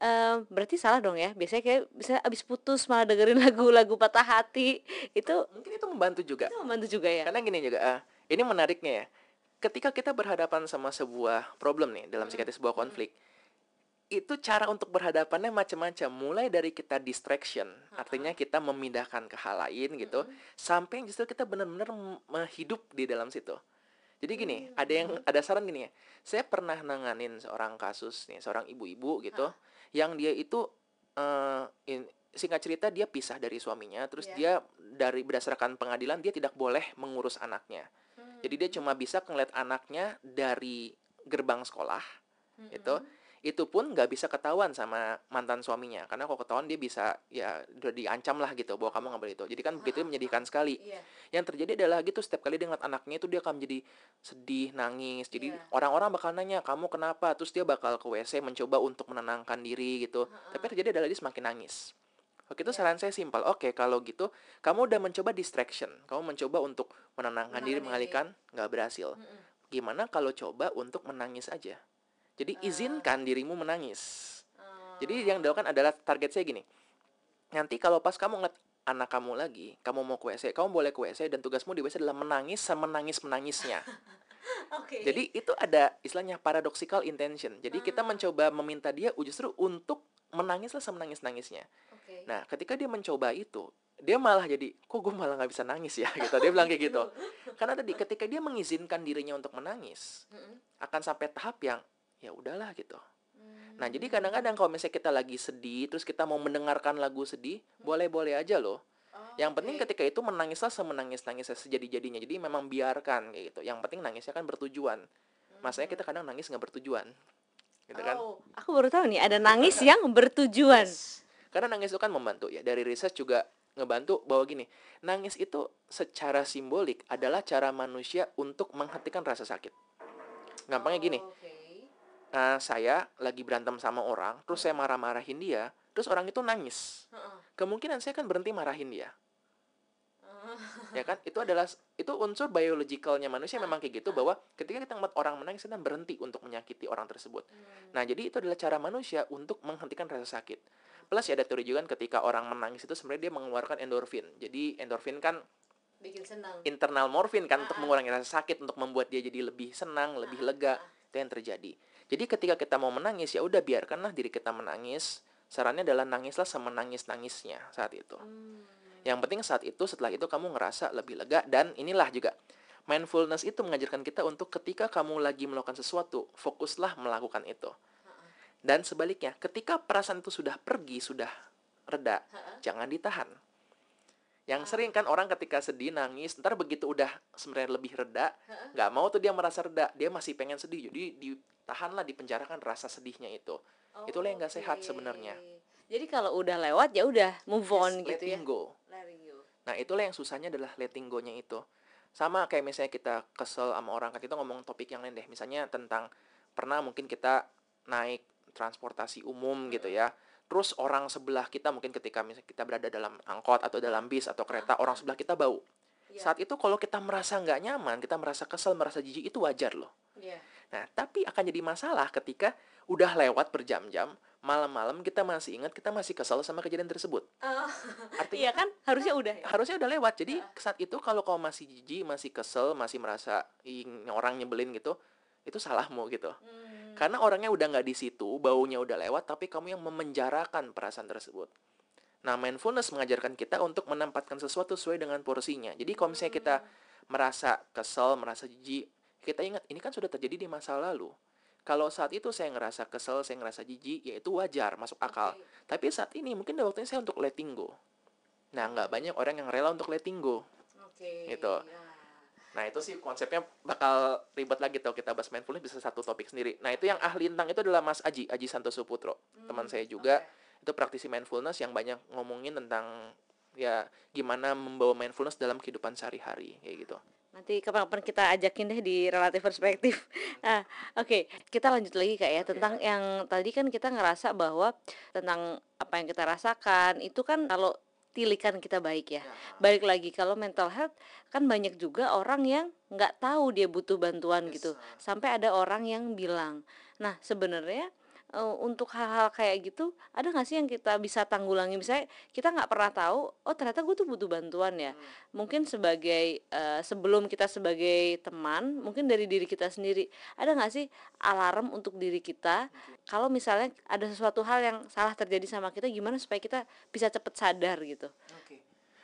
Uh, 0.00 0.40
berarti 0.48 0.80
salah 0.80 1.04
dong 1.04 1.20
ya? 1.20 1.36
Biasanya 1.36 1.62
kayak 1.64 1.82
bisa 1.92 2.16
abis 2.24 2.40
putus 2.40 2.88
malah 2.88 3.04
dengerin 3.04 3.36
lagu-lagu 3.44 3.92
patah 4.00 4.24
hati 4.24 4.80
itu. 5.12 5.34
Mungkin 5.52 5.72
itu 5.76 5.86
membantu 5.88 6.20
juga. 6.24 6.48
Itu 6.48 6.60
membantu 6.64 6.86
juga 6.88 7.12
ya. 7.12 7.28
Karena 7.28 7.44
gini 7.44 7.58
juga, 7.60 7.78
uh, 7.80 8.00
ini 8.32 8.40
menariknya 8.40 8.92
ya. 8.92 9.06
Ketika 9.62 9.92
kita 9.92 10.16
berhadapan 10.16 10.64
sama 10.64 10.88
sebuah 10.90 11.60
problem 11.60 11.92
nih 11.92 12.08
dalam 12.08 12.32
psikologi 12.32 12.56
sebuah 12.56 12.72
konflik. 12.72 13.12
Hmm 13.12 13.31
itu 14.12 14.36
cara 14.44 14.68
untuk 14.68 14.92
berhadapannya 14.92 15.48
macam-macam 15.48 16.10
mulai 16.12 16.46
dari 16.52 16.76
kita 16.76 17.00
distraction 17.00 17.64
uh-huh. 17.64 18.04
artinya 18.04 18.36
kita 18.36 18.60
memindahkan 18.60 19.24
ke 19.24 19.36
hal 19.40 19.64
lain 19.64 19.96
gitu 19.96 20.28
uh-huh. 20.28 20.52
sampai 20.52 21.08
justru 21.08 21.24
kita 21.24 21.48
benar-benar 21.48 21.88
hidup 22.52 22.84
di 22.92 23.08
dalam 23.08 23.32
situ 23.32 23.56
jadi 24.20 24.32
gini 24.36 24.58
uh-huh. 24.68 24.82
ada 24.84 24.92
yang 24.92 25.08
ada 25.24 25.40
saran 25.40 25.64
gini 25.64 25.88
ya 25.88 25.90
saya 26.20 26.44
pernah 26.44 26.76
nanganin 26.84 27.40
seorang 27.40 27.80
kasus 27.80 28.28
nih 28.28 28.44
seorang 28.44 28.68
ibu-ibu 28.68 29.24
gitu 29.24 29.48
uh-huh. 29.48 29.96
yang 29.96 30.12
dia 30.20 30.36
itu 30.36 30.68
uh, 31.16 31.64
in, 31.88 32.04
singkat 32.36 32.60
cerita 32.60 32.92
dia 32.92 33.08
pisah 33.08 33.40
dari 33.40 33.56
suaminya 33.56 34.04
terus 34.12 34.28
yeah. 34.36 34.36
dia 34.36 34.52
dari 34.92 35.24
berdasarkan 35.24 35.80
pengadilan 35.80 36.20
dia 36.20 36.36
tidak 36.36 36.52
boleh 36.52 36.84
mengurus 37.00 37.40
anaknya 37.40 37.88
uh-huh. 38.20 38.44
jadi 38.44 38.54
dia 38.60 38.68
cuma 38.76 38.92
bisa 38.92 39.24
ngeliat 39.24 39.48
anaknya 39.56 40.20
dari 40.20 40.92
gerbang 41.24 41.64
sekolah 41.64 42.04
uh-huh. 42.04 42.76
itu 42.76 42.94
itu 43.42 43.66
pun 43.66 43.90
nggak 43.90 44.06
bisa 44.06 44.30
ketahuan 44.30 44.70
sama 44.70 45.18
mantan 45.34 45.66
suaminya 45.66 46.06
karena 46.06 46.30
kalau 46.30 46.38
ketahuan 46.38 46.70
dia 46.70 46.78
bisa 46.78 47.18
ya 47.26 47.58
udah 47.74 47.90
diancam 47.90 48.38
lah 48.38 48.54
gitu 48.54 48.78
bahwa 48.78 48.94
kamu 48.94 49.06
nggak 49.10 49.22
boleh 49.26 49.34
itu 49.34 49.44
jadi 49.50 49.62
kan 49.66 49.74
begitu 49.82 50.06
menyedihkan 50.06 50.46
sekali 50.46 50.78
yeah. 50.78 51.02
yang 51.34 51.42
terjadi 51.42 51.74
adalah 51.74 52.06
gitu 52.06 52.22
setiap 52.22 52.46
kali 52.46 52.54
dia 52.54 52.70
ngeliat 52.70 52.86
anaknya 52.86 53.18
itu 53.18 53.26
dia 53.26 53.42
akan 53.42 53.58
menjadi 53.58 53.78
sedih 54.22 54.70
nangis 54.78 55.26
jadi 55.26 55.58
yeah. 55.58 55.74
orang-orang 55.74 56.14
bakal 56.14 56.30
nanya 56.30 56.62
kamu 56.62 56.86
kenapa 56.86 57.34
terus 57.34 57.50
dia 57.50 57.66
bakal 57.66 57.98
ke 57.98 58.06
wc 58.06 58.32
mencoba 58.38 58.78
untuk 58.78 59.10
menenangkan 59.10 59.58
diri 59.58 60.06
gitu 60.06 60.22
uh 60.22 60.30
-huh. 60.30 60.54
tapi 60.54 60.70
terjadi 60.70 60.94
adalah 60.94 61.10
dia 61.10 61.18
semakin 61.18 61.42
nangis 61.50 61.98
Oke 62.50 62.68
itu 62.68 62.74
yeah. 62.74 62.84
saran 62.84 63.00
saya 63.00 63.16
simpel. 63.16 63.40
Oke 63.48 63.72
kalau 63.72 64.04
gitu 64.04 64.28
kamu 64.60 64.84
udah 64.84 65.00
mencoba 65.00 65.32
distraction, 65.32 65.88
kamu 66.04 66.36
mencoba 66.36 66.60
untuk 66.60 66.92
menenangkan 67.16 67.64
diri, 67.64 67.80
mengalihkan, 67.80 68.36
nggak 68.52 68.68
berhasil. 68.68 69.16
Mm 69.16 69.24
-mm. 69.24 69.40
Gimana 69.72 70.02
kalau 70.04 70.36
coba 70.36 70.68
untuk 70.76 71.00
menangis 71.08 71.48
aja? 71.48 71.80
Jadi 72.36 72.58
uh. 72.58 72.68
izinkan 72.68 73.24
dirimu 73.26 73.56
menangis. 73.56 74.00
Uh. 74.56 74.98
Jadi 75.02 75.28
yang 75.28 75.38
dilakukan 75.40 75.68
adalah 75.68 75.92
target 75.92 76.32
saya 76.32 76.44
gini. 76.46 76.62
Nanti 77.52 77.76
kalau 77.76 78.00
pas 78.00 78.16
kamu 78.16 78.40
ngeliat 78.40 78.56
anak 78.82 79.08
kamu 79.12 79.38
lagi, 79.38 79.68
kamu 79.84 80.00
mau 80.02 80.18
ke 80.18 80.32
WC, 80.32 80.56
kamu 80.56 80.68
boleh 80.72 80.90
ke 80.90 80.98
WC 80.98 81.30
dan 81.30 81.38
tugasmu 81.38 81.76
di 81.76 81.84
WC 81.84 82.02
adalah 82.02 82.18
menangis 82.18 82.58
semenangis-menangisnya. 82.64 83.84
okay. 84.82 85.06
Jadi 85.06 85.30
itu 85.30 85.52
ada 85.54 85.94
istilahnya 86.02 86.40
paradoxical 86.40 87.04
intention. 87.06 87.60
Jadi 87.62 87.78
uh. 87.78 87.84
kita 87.84 88.02
mencoba 88.02 88.50
meminta 88.50 88.90
dia 88.90 89.14
justru 89.20 89.54
untuk 89.60 90.02
menangislah 90.32 90.80
semenangis-nangisnya. 90.80 91.62
Okay. 92.02 92.24
Nah, 92.24 92.42
ketika 92.48 92.74
dia 92.74 92.88
mencoba 92.88 93.36
itu, 93.36 93.68
dia 94.02 94.18
malah 94.18 94.48
jadi, 94.48 94.74
kok 94.74 94.98
gue 94.98 95.14
malah 95.14 95.38
nggak 95.38 95.52
bisa 95.52 95.62
nangis 95.62 95.94
ya, 96.00 96.10
gitu. 96.24 96.36
Dia 96.42 96.50
bilang 96.50 96.66
kayak 96.66 96.82
gitu. 96.90 97.02
Karena 97.60 97.78
tadi 97.78 97.92
ketika 97.94 98.24
dia 98.26 98.40
mengizinkan 98.42 99.04
dirinya 99.06 99.38
untuk 99.38 99.54
menangis, 99.54 100.26
-hmm. 100.32 100.82
akan 100.82 101.00
sampai 101.04 101.30
tahap 101.30 101.60
yang 101.62 101.78
ya 102.22 102.30
udahlah 102.30 102.70
gitu. 102.78 102.96
Hmm. 103.34 103.74
nah 103.74 103.90
jadi 103.90 104.06
kadang-kadang 104.06 104.54
kalau 104.54 104.70
misalnya 104.70 104.94
kita 104.94 105.10
lagi 105.10 105.34
sedih 105.34 105.90
terus 105.90 106.06
kita 106.06 106.22
mau 106.22 106.38
mendengarkan 106.38 107.02
lagu 107.02 107.26
sedih 107.26 107.58
hmm. 107.58 107.82
boleh-boleh 107.82 108.38
aja 108.38 108.62
loh. 108.62 108.78
Oh, 109.12 109.36
yang 109.36 109.52
penting 109.52 109.76
okay. 109.76 109.84
ketika 109.84 110.02
itu 110.08 110.20
menangislah 110.24 110.72
semenangis 110.72 111.20
nangisnya 111.28 111.58
sejadi 111.58 112.00
jadinya 112.00 112.16
jadi 112.22 112.40
memang 112.40 112.70
biarkan 112.70 113.34
kayak 113.34 113.44
gitu. 113.52 113.60
Yang 113.66 113.78
penting 113.84 114.00
nangisnya 114.00 114.32
kan 114.32 114.46
bertujuan. 114.46 115.04
Hmm. 115.04 115.60
masanya 115.60 115.90
kita 115.90 116.06
kadang 116.06 116.24
nangis 116.24 116.48
nggak 116.48 116.62
bertujuan. 116.62 117.10
Gitu 117.90 118.00
kan? 118.00 118.16
Oh, 118.16 118.40
aku 118.54 118.70
baru 118.72 118.88
tahu 118.88 119.10
nih 119.10 119.20
ada 119.20 119.42
nangis 119.42 119.76
yang 119.90 120.00
bertujuan. 120.14 120.86
Yes. 120.86 121.20
karena 121.52 121.68
nangis 121.68 121.92
itu 121.92 122.00
kan 122.00 122.08
membantu 122.08 122.48
ya. 122.48 122.64
Dari 122.64 122.80
riset 122.80 123.12
juga 123.12 123.44
ngebantu 123.76 124.24
bahwa 124.24 124.44
gini 124.48 124.64
nangis 125.04 125.36
itu 125.36 125.68
secara 125.88 126.44
simbolik 126.48 127.04
adalah 127.12 127.44
cara 127.44 127.68
manusia 127.72 128.28
untuk 128.40 128.72
menghentikan 128.72 129.20
rasa 129.20 129.44
sakit. 129.44 129.72
Gampangnya 130.70 131.00
gini 131.02 131.18
oh, 131.18 131.41
uh, 132.32 132.58
saya 132.58 133.06
lagi 133.20 133.44
berantem 133.44 133.76
sama 133.78 134.02
orang, 134.02 134.40
terus 134.48 134.64
saya 134.64 134.74
marah-marahin 134.74 135.38
dia, 135.38 135.70
terus 135.92 136.08
orang 136.08 136.26
itu 136.28 136.40
nangis. 136.40 137.06
Kemungkinan 137.54 138.00
saya 138.00 138.16
kan 138.16 138.26
berhenti 138.26 138.50
marahin 138.50 138.88
dia. 138.90 139.12
ya 140.98 141.04
kan? 141.06 141.18
Itu 141.22 141.42
adalah 141.42 141.68
itu 141.94 142.12
unsur 142.18 142.50
biologikalnya 142.50 143.30
manusia 143.30 143.62
memang 143.62 143.78
kayak 143.78 144.02
gitu 144.02 144.10
bahwa 144.10 144.34
ketika 144.58 144.82
kita 144.82 144.94
melihat 144.98 145.14
orang 145.18 145.34
menangis 145.38 145.62
kita 145.64 145.78
berhenti 145.78 146.18
untuk 146.18 146.42
menyakiti 146.42 146.90
orang 146.90 147.06
tersebut. 147.06 147.46
Hmm. 147.46 147.94
Nah, 147.94 148.02
jadi 148.02 148.32
itu 148.32 148.36
adalah 148.42 148.58
cara 148.58 148.76
manusia 148.82 149.24
untuk 149.30 149.62
menghentikan 149.62 150.10
rasa 150.10 150.40
sakit. 150.40 150.58
Plus 151.06 151.28
ya 151.28 151.36
ada 151.36 151.44
teori 151.44 151.62
juga 151.66 151.84
kan 151.84 151.88
ketika 151.92 152.24
orang 152.24 152.48
menangis 152.48 152.88
itu 152.88 152.96
sebenarnya 152.96 153.28
dia 153.28 153.32
mengeluarkan 153.34 153.76
endorfin. 153.84 154.24
Jadi 154.40 154.80
endorfin 154.80 155.20
kan 155.20 155.44
bikin 156.02 156.24
senang. 156.26 156.64
Internal 156.66 157.06
morfin 157.06 157.46
kan 157.46 157.68
untuk 157.68 157.78
mengurangi 157.78 158.10
rasa 158.10 158.42
sakit, 158.42 158.64
untuk 158.64 158.74
membuat 158.80 159.12
dia 159.12 159.22
jadi 159.22 159.46
lebih 159.46 159.70
senang, 159.76 160.18
lebih 160.18 160.42
lega. 160.42 160.80
Itu 161.12 161.20
yang 161.20 161.30
terjadi. 161.30 161.72
Jadi 162.12 162.28
ketika 162.28 162.54
kita 162.60 162.76
mau 162.76 162.92
menangis 162.92 163.32
ya 163.32 163.40
udah 163.40 163.64
biarkanlah 163.64 164.12
diri 164.12 164.28
kita 164.28 164.52
menangis. 164.52 165.24
Sarannya 165.48 165.84
adalah 165.84 166.04
nangislah 166.04 166.44
semenangis-nangisnya 166.44 167.72
saat 167.72 167.92
itu. 167.96 168.16
Hmm. 168.20 168.64
Yang 169.04 169.18
penting 169.24 169.40
saat 169.40 169.62
itu 169.64 169.84
setelah 169.88 170.12
itu 170.12 170.24
kamu 170.28 170.52
ngerasa 170.56 170.92
lebih 170.92 171.24
lega 171.24 171.44
dan 171.48 171.72
inilah 171.76 172.08
juga 172.12 172.36
mindfulness 172.86 173.46
itu 173.46 173.60
mengajarkan 173.62 174.02
kita 174.02 174.26
untuk 174.26 174.50
ketika 174.50 174.90
kamu 174.90 175.22
lagi 175.22 175.46
melakukan 175.46 175.76
sesuatu, 175.78 176.28
fokuslah 176.34 176.98
melakukan 176.98 177.46
itu. 177.46 177.70
Dan 178.62 178.86
sebaliknya, 178.86 179.34
ketika 179.42 179.74
perasaan 179.82 180.22
itu 180.22 180.30
sudah 180.30 180.54
pergi, 180.54 181.02
sudah 181.02 181.30
reda, 181.82 182.22
jangan 182.62 182.86
ditahan. 182.86 183.26
Yang 184.42 184.74
sering 184.74 184.90
kan 184.90 185.06
orang 185.06 185.30
ketika 185.30 185.62
sedih 185.62 185.94
nangis, 185.94 186.34
ntar 186.34 186.58
begitu 186.58 186.90
udah 186.90 187.08
sebenarnya 187.38 187.78
lebih 187.78 187.92
reda, 187.94 188.34
nggak 188.74 188.90
mau 188.90 189.06
tuh 189.06 189.22
dia 189.22 189.30
merasa 189.30 189.62
reda, 189.62 189.94
dia 189.94 190.10
masih 190.10 190.34
pengen 190.34 190.58
sedih, 190.58 190.90
jadi 190.90 191.14
ditahanlah 191.14 192.02
dipenjarakan 192.02 192.58
rasa 192.58 192.90
sedihnya 192.90 193.30
itu. 193.30 193.54
Oh, 193.94 194.08
Itulah 194.08 194.34
yang 194.34 194.42
nggak 194.42 194.50
okay. 194.50 194.64
sehat 194.66 194.82
sebenarnya. 194.82 195.38
Jadi 195.86 196.04
kalau 196.10 196.34
udah 196.40 196.58
lewat 196.58 196.90
ya 196.96 197.06
udah 197.06 197.32
move 197.46 197.68
on 197.70 198.02
yes, 198.02 198.16
gitu 198.16 198.24
ya. 198.34 198.38
Go. 198.42 198.74
Nah 199.62 199.78
itulah 199.78 200.02
yang 200.10 200.16
susahnya 200.16 200.50
adalah 200.50 200.74
letting 200.74 201.06
go-nya 201.06 201.38
itu. 201.38 201.62
Sama 202.10 202.50
kayak 202.50 202.66
misalnya 202.66 202.90
kita 202.90 203.14
kesel 203.36 203.70
sama 203.70 203.94
orang, 203.94 204.10
kan 204.10 204.18
kita 204.18 204.34
ngomong 204.34 204.66
topik 204.66 204.90
yang 204.90 205.06
lain 205.06 205.14
deh. 205.14 205.28
Misalnya 205.30 205.70
tentang 205.70 206.10
pernah 206.50 206.82
mungkin 206.82 207.06
kita 207.06 207.46
naik 207.86 208.26
transportasi 208.52 209.24
umum 209.24 209.72
gitu 209.72 209.88
ya 209.88 210.12
terus 210.52 210.76
orang 210.76 211.08
sebelah 211.08 211.48
kita 211.48 211.72
mungkin 211.72 211.88
ketika 211.96 212.20
misalnya 212.20 212.44
kita 212.44 212.68
berada 212.68 212.92
dalam 212.92 213.16
angkot 213.24 213.64
atau 213.64 213.80
dalam 213.80 214.04
bis 214.04 214.28
atau 214.28 214.44
kereta 214.44 214.76
orang 214.84 214.92
sebelah 214.92 215.16
kita 215.16 215.32
bau 215.32 215.64
yeah. 216.12 216.20
saat 216.20 216.36
itu 216.44 216.52
kalau 216.60 216.76
kita 216.76 217.00
merasa 217.00 217.40
nggak 217.40 217.56
nyaman 217.64 217.96
kita 218.04 218.20
merasa 218.20 218.44
kesel 218.44 218.76
merasa 218.76 219.00
jijik 219.00 219.32
itu 219.32 219.40
wajar 219.40 219.72
loh 219.72 219.88
yeah. 220.20 220.36
nah 220.68 220.84
tapi 220.92 221.24
akan 221.24 221.42
jadi 221.48 221.64
masalah 221.64 222.12
ketika 222.12 222.52
udah 222.84 223.16
lewat 223.16 223.48
berjam-jam 223.48 224.12
malam-malam 224.44 225.00
kita 225.00 225.24
masih 225.24 225.56
ingat 225.56 225.72
kita 225.72 225.88
masih 225.88 226.18
kesel 226.18 226.42
sama 226.42 226.66
kejadian 226.66 226.90
tersebut. 226.90 227.22
Oh, 227.46 227.70
Artinya 228.18 228.42
iya 228.42 228.50
kan 228.50 228.66
harusnya 228.82 229.14
udah 229.14 229.34
ya? 229.38 229.46
harusnya 229.46 229.78
udah 229.78 229.90
lewat. 229.94 230.18
Jadi 230.18 230.42
saat 230.58 230.74
itu 230.82 230.98
kalau 230.98 231.22
kau 231.22 231.38
masih 231.38 231.70
jijik, 231.70 232.02
masih 232.02 232.34
kesel, 232.34 232.74
masih 232.74 232.98
merasa 232.98 233.46
orang 234.10 234.42
nyebelin 234.42 234.74
gitu, 234.74 234.98
itu 235.42 235.58
salahmu 235.58 236.06
gitu 236.10 236.30
hmm. 236.30 236.94
karena 236.94 237.18
orangnya 237.22 237.50
udah 237.50 237.66
nggak 237.78 237.86
di 237.86 237.94
situ 237.94 238.38
baunya 238.38 238.78
udah 238.78 238.96
lewat 239.08 239.26
tapi 239.28 239.46
kamu 239.46 239.74
yang 239.78 239.82
memenjarakan 239.82 240.74
perasaan 240.74 241.10
tersebut 241.10 241.50
nah 242.22 242.38
mindfulness 242.38 242.94
mengajarkan 242.94 243.34
kita 243.34 243.58
untuk 243.58 243.90
menempatkan 243.90 244.38
sesuatu 244.38 244.78
sesuai 244.78 245.02
dengan 245.02 245.18
porsinya 245.26 245.74
jadi 245.74 245.92
kalau 245.98 246.14
misalnya 246.14 246.34
kita 246.34 246.54
hmm. 246.62 247.10
merasa 247.10 247.58
kesel 247.74 248.14
merasa 248.14 248.46
jijik 248.46 248.86
kita 249.22 249.42
ingat 249.42 249.62
ini 249.70 249.78
kan 249.78 249.90
sudah 249.90 250.10
terjadi 250.10 250.46
di 250.46 250.48
masa 250.50 250.78
lalu 250.78 251.10
kalau 251.62 251.86
saat 251.94 252.10
itu 252.10 252.34
saya 252.34 252.50
ngerasa 252.50 252.90
kesel, 252.90 253.22
saya 253.22 253.38
ngerasa 253.38 253.62
jijik, 253.62 254.02
ya 254.02 254.18
itu 254.18 254.34
wajar, 254.34 254.74
masuk 254.74 254.98
akal. 254.98 255.38
Okay. 255.38 255.70
Tapi 255.70 255.86
saat 255.94 256.10
ini 256.18 256.34
mungkin 256.34 256.58
udah 256.58 256.74
waktunya 256.74 256.90
saya 256.90 257.06
untuk 257.06 257.22
letting 257.22 257.54
go. 257.54 257.70
Nah, 258.58 258.66
nggak 258.66 258.90
banyak 258.90 259.14
orang 259.14 259.38
yang 259.38 259.48
rela 259.48 259.70
untuk 259.70 259.86
letting 259.86 260.18
go. 260.18 260.42
Oke. 260.82 261.30
Gitu. 261.30 261.54
Nah 262.52 262.68
itu 262.68 262.78
sih 262.84 262.94
konsepnya 263.00 263.40
bakal 263.64 264.20
ribet 264.36 264.60
lagi 264.60 264.76
tuh 264.78 264.92
kita 264.92 265.16
bahas 265.16 265.32
mindfulness 265.32 265.64
bisa 265.64 265.80
satu 265.80 266.04
topik 266.04 266.28
sendiri. 266.28 266.60
Nah 266.60 266.72
itu 266.72 266.88
yang 266.88 267.00
ahli 267.00 267.32
tentang 267.32 267.48
itu 267.48 267.60
adalah 267.64 267.80
Mas 267.80 268.04
Aji, 268.04 268.28
Aji 268.28 268.46
Santoso 268.48 268.84
Putro, 268.84 269.16
teman 269.48 269.66
saya 269.68 269.88
juga. 269.88 270.20
Itu 270.62 270.76
praktisi 270.76 271.10
mindfulness 271.10 271.58
yang 271.58 271.74
banyak 271.74 271.98
ngomongin 272.14 272.54
tentang 272.54 273.10
ya 273.56 273.84
gimana 274.12 274.56
membawa 274.56 274.96
mindfulness 274.96 275.36
dalam 275.36 275.60
kehidupan 275.60 275.96
sehari-hari 275.96 276.56
kayak 276.60 276.76
gitu. 276.88 276.96
Nanti 277.32 277.64
kapan-kapan 277.64 278.00
kita 278.04 278.22
ajakin 278.36 278.66
deh 278.68 278.80
di 278.84 278.96
relatif 279.08 279.40
perspektif. 279.40 280.04
Nah, 280.44 280.60
oke, 281.00 281.24
kita 281.48 281.72
lanjut 281.72 281.96
lagi 281.96 282.14
kak 282.20 282.32
ya 282.32 282.42
tentang 282.44 282.76
yang 282.76 283.24
tadi 283.24 283.50
kan 283.56 283.72
kita 283.72 283.88
ngerasa 283.88 284.36
bahwa 284.36 284.76
tentang 285.16 285.56
apa 285.80 285.94
yang 285.96 286.06
kita 286.12 286.28
rasakan 286.28 287.00
itu 287.00 287.24
kan 287.24 287.48
kalau 287.48 287.72
tilikan 288.12 288.60
kita 288.60 288.78
baik 288.78 289.18
ya. 289.18 289.24
Balik 289.58 289.84
lagi 289.84 290.12
kalau 290.12 290.36
mental 290.36 290.68
health 290.68 290.94
kan 291.32 291.48
banyak 291.48 291.76
juga 291.80 292.12
orang 292.12 292.44
yang 292.44 292.66
nggak 292.92 293.20
tahu 293.20 293.52
dia 293.56 293.66
butuh 293.68 293.96
bantuan 293.96 294.52
gitu. 294.52 294.76
Sampai 295.00 295.36
ada 295.40 295.52
orang 295.56 295.88
yang 295.88 296.12
bilang. 296.12 296.64
Nah, 297.00 297.16
sebenarnya 297.24 297.88
uh, 298.32 298.56
untuk 298.60 298.90
hal-hal 298.96 299.28
kayak 299.30 299.72
gitu 299.72 299.92
ada 300.16 300.32
nggak 300.32 300.46
sih 300.48 300.56
yang 300.56 300.68
kita 300.68 300.96
bisa 300.98 301.24
tanggulangi? 301.28 301.76
Misalnya 301.76 302.08
kita 302.32 302.52
nggak 302.52 302.68
pernah 302.68 302.90
tahu 302.90 303.30
oh 303.30 303.54
ternyata 303.54 303.84
gue 303.84 303.94
tuh 303.94 304.08
butuh 304.08 304.28
bantuan 304.28 304.74
ya. 304.80 304.92
Mungkin 305.36 305.68
sebagai 305.68 306.42
uh, 306.52 306.80
sebelum 306.80 307.28
kita 307.28 307.46
sebagai 307.46 308.20
teman 308.24 308.80
mungkin 308.80 309.06
dari 309.06 309.28
diri 309.28 309.44
kita 309.44 309.68
sendiri 309.68 310.08
ada 310.36 310.56
nggak 310.56 310.72
sih 310.72 310.88
alarm 311.22 311.70
untuk 311.72 311.96
diri 312.00 312.18
kita? 312.18 312.72
Kalau 313.06 313.28
misalnya 313.28 313.70
ada 313.86 314.04
sesuatu 314.08 314.40
hal 314.42 314.60
yang 314.64 314.78
salah 314.88 315.12
terjadi 315.12 315.44
sama 315.46 315.70
kita 315.70 315.86
gimana 315.88 316.16
supaya 316.16 316.40
kita 316.40 316.64
bisa 316.90 317.12
cepet 317.12 317.34
sadar 317.36 317.78
gitu? 317.84 318.08
Oke. 318.42 318.58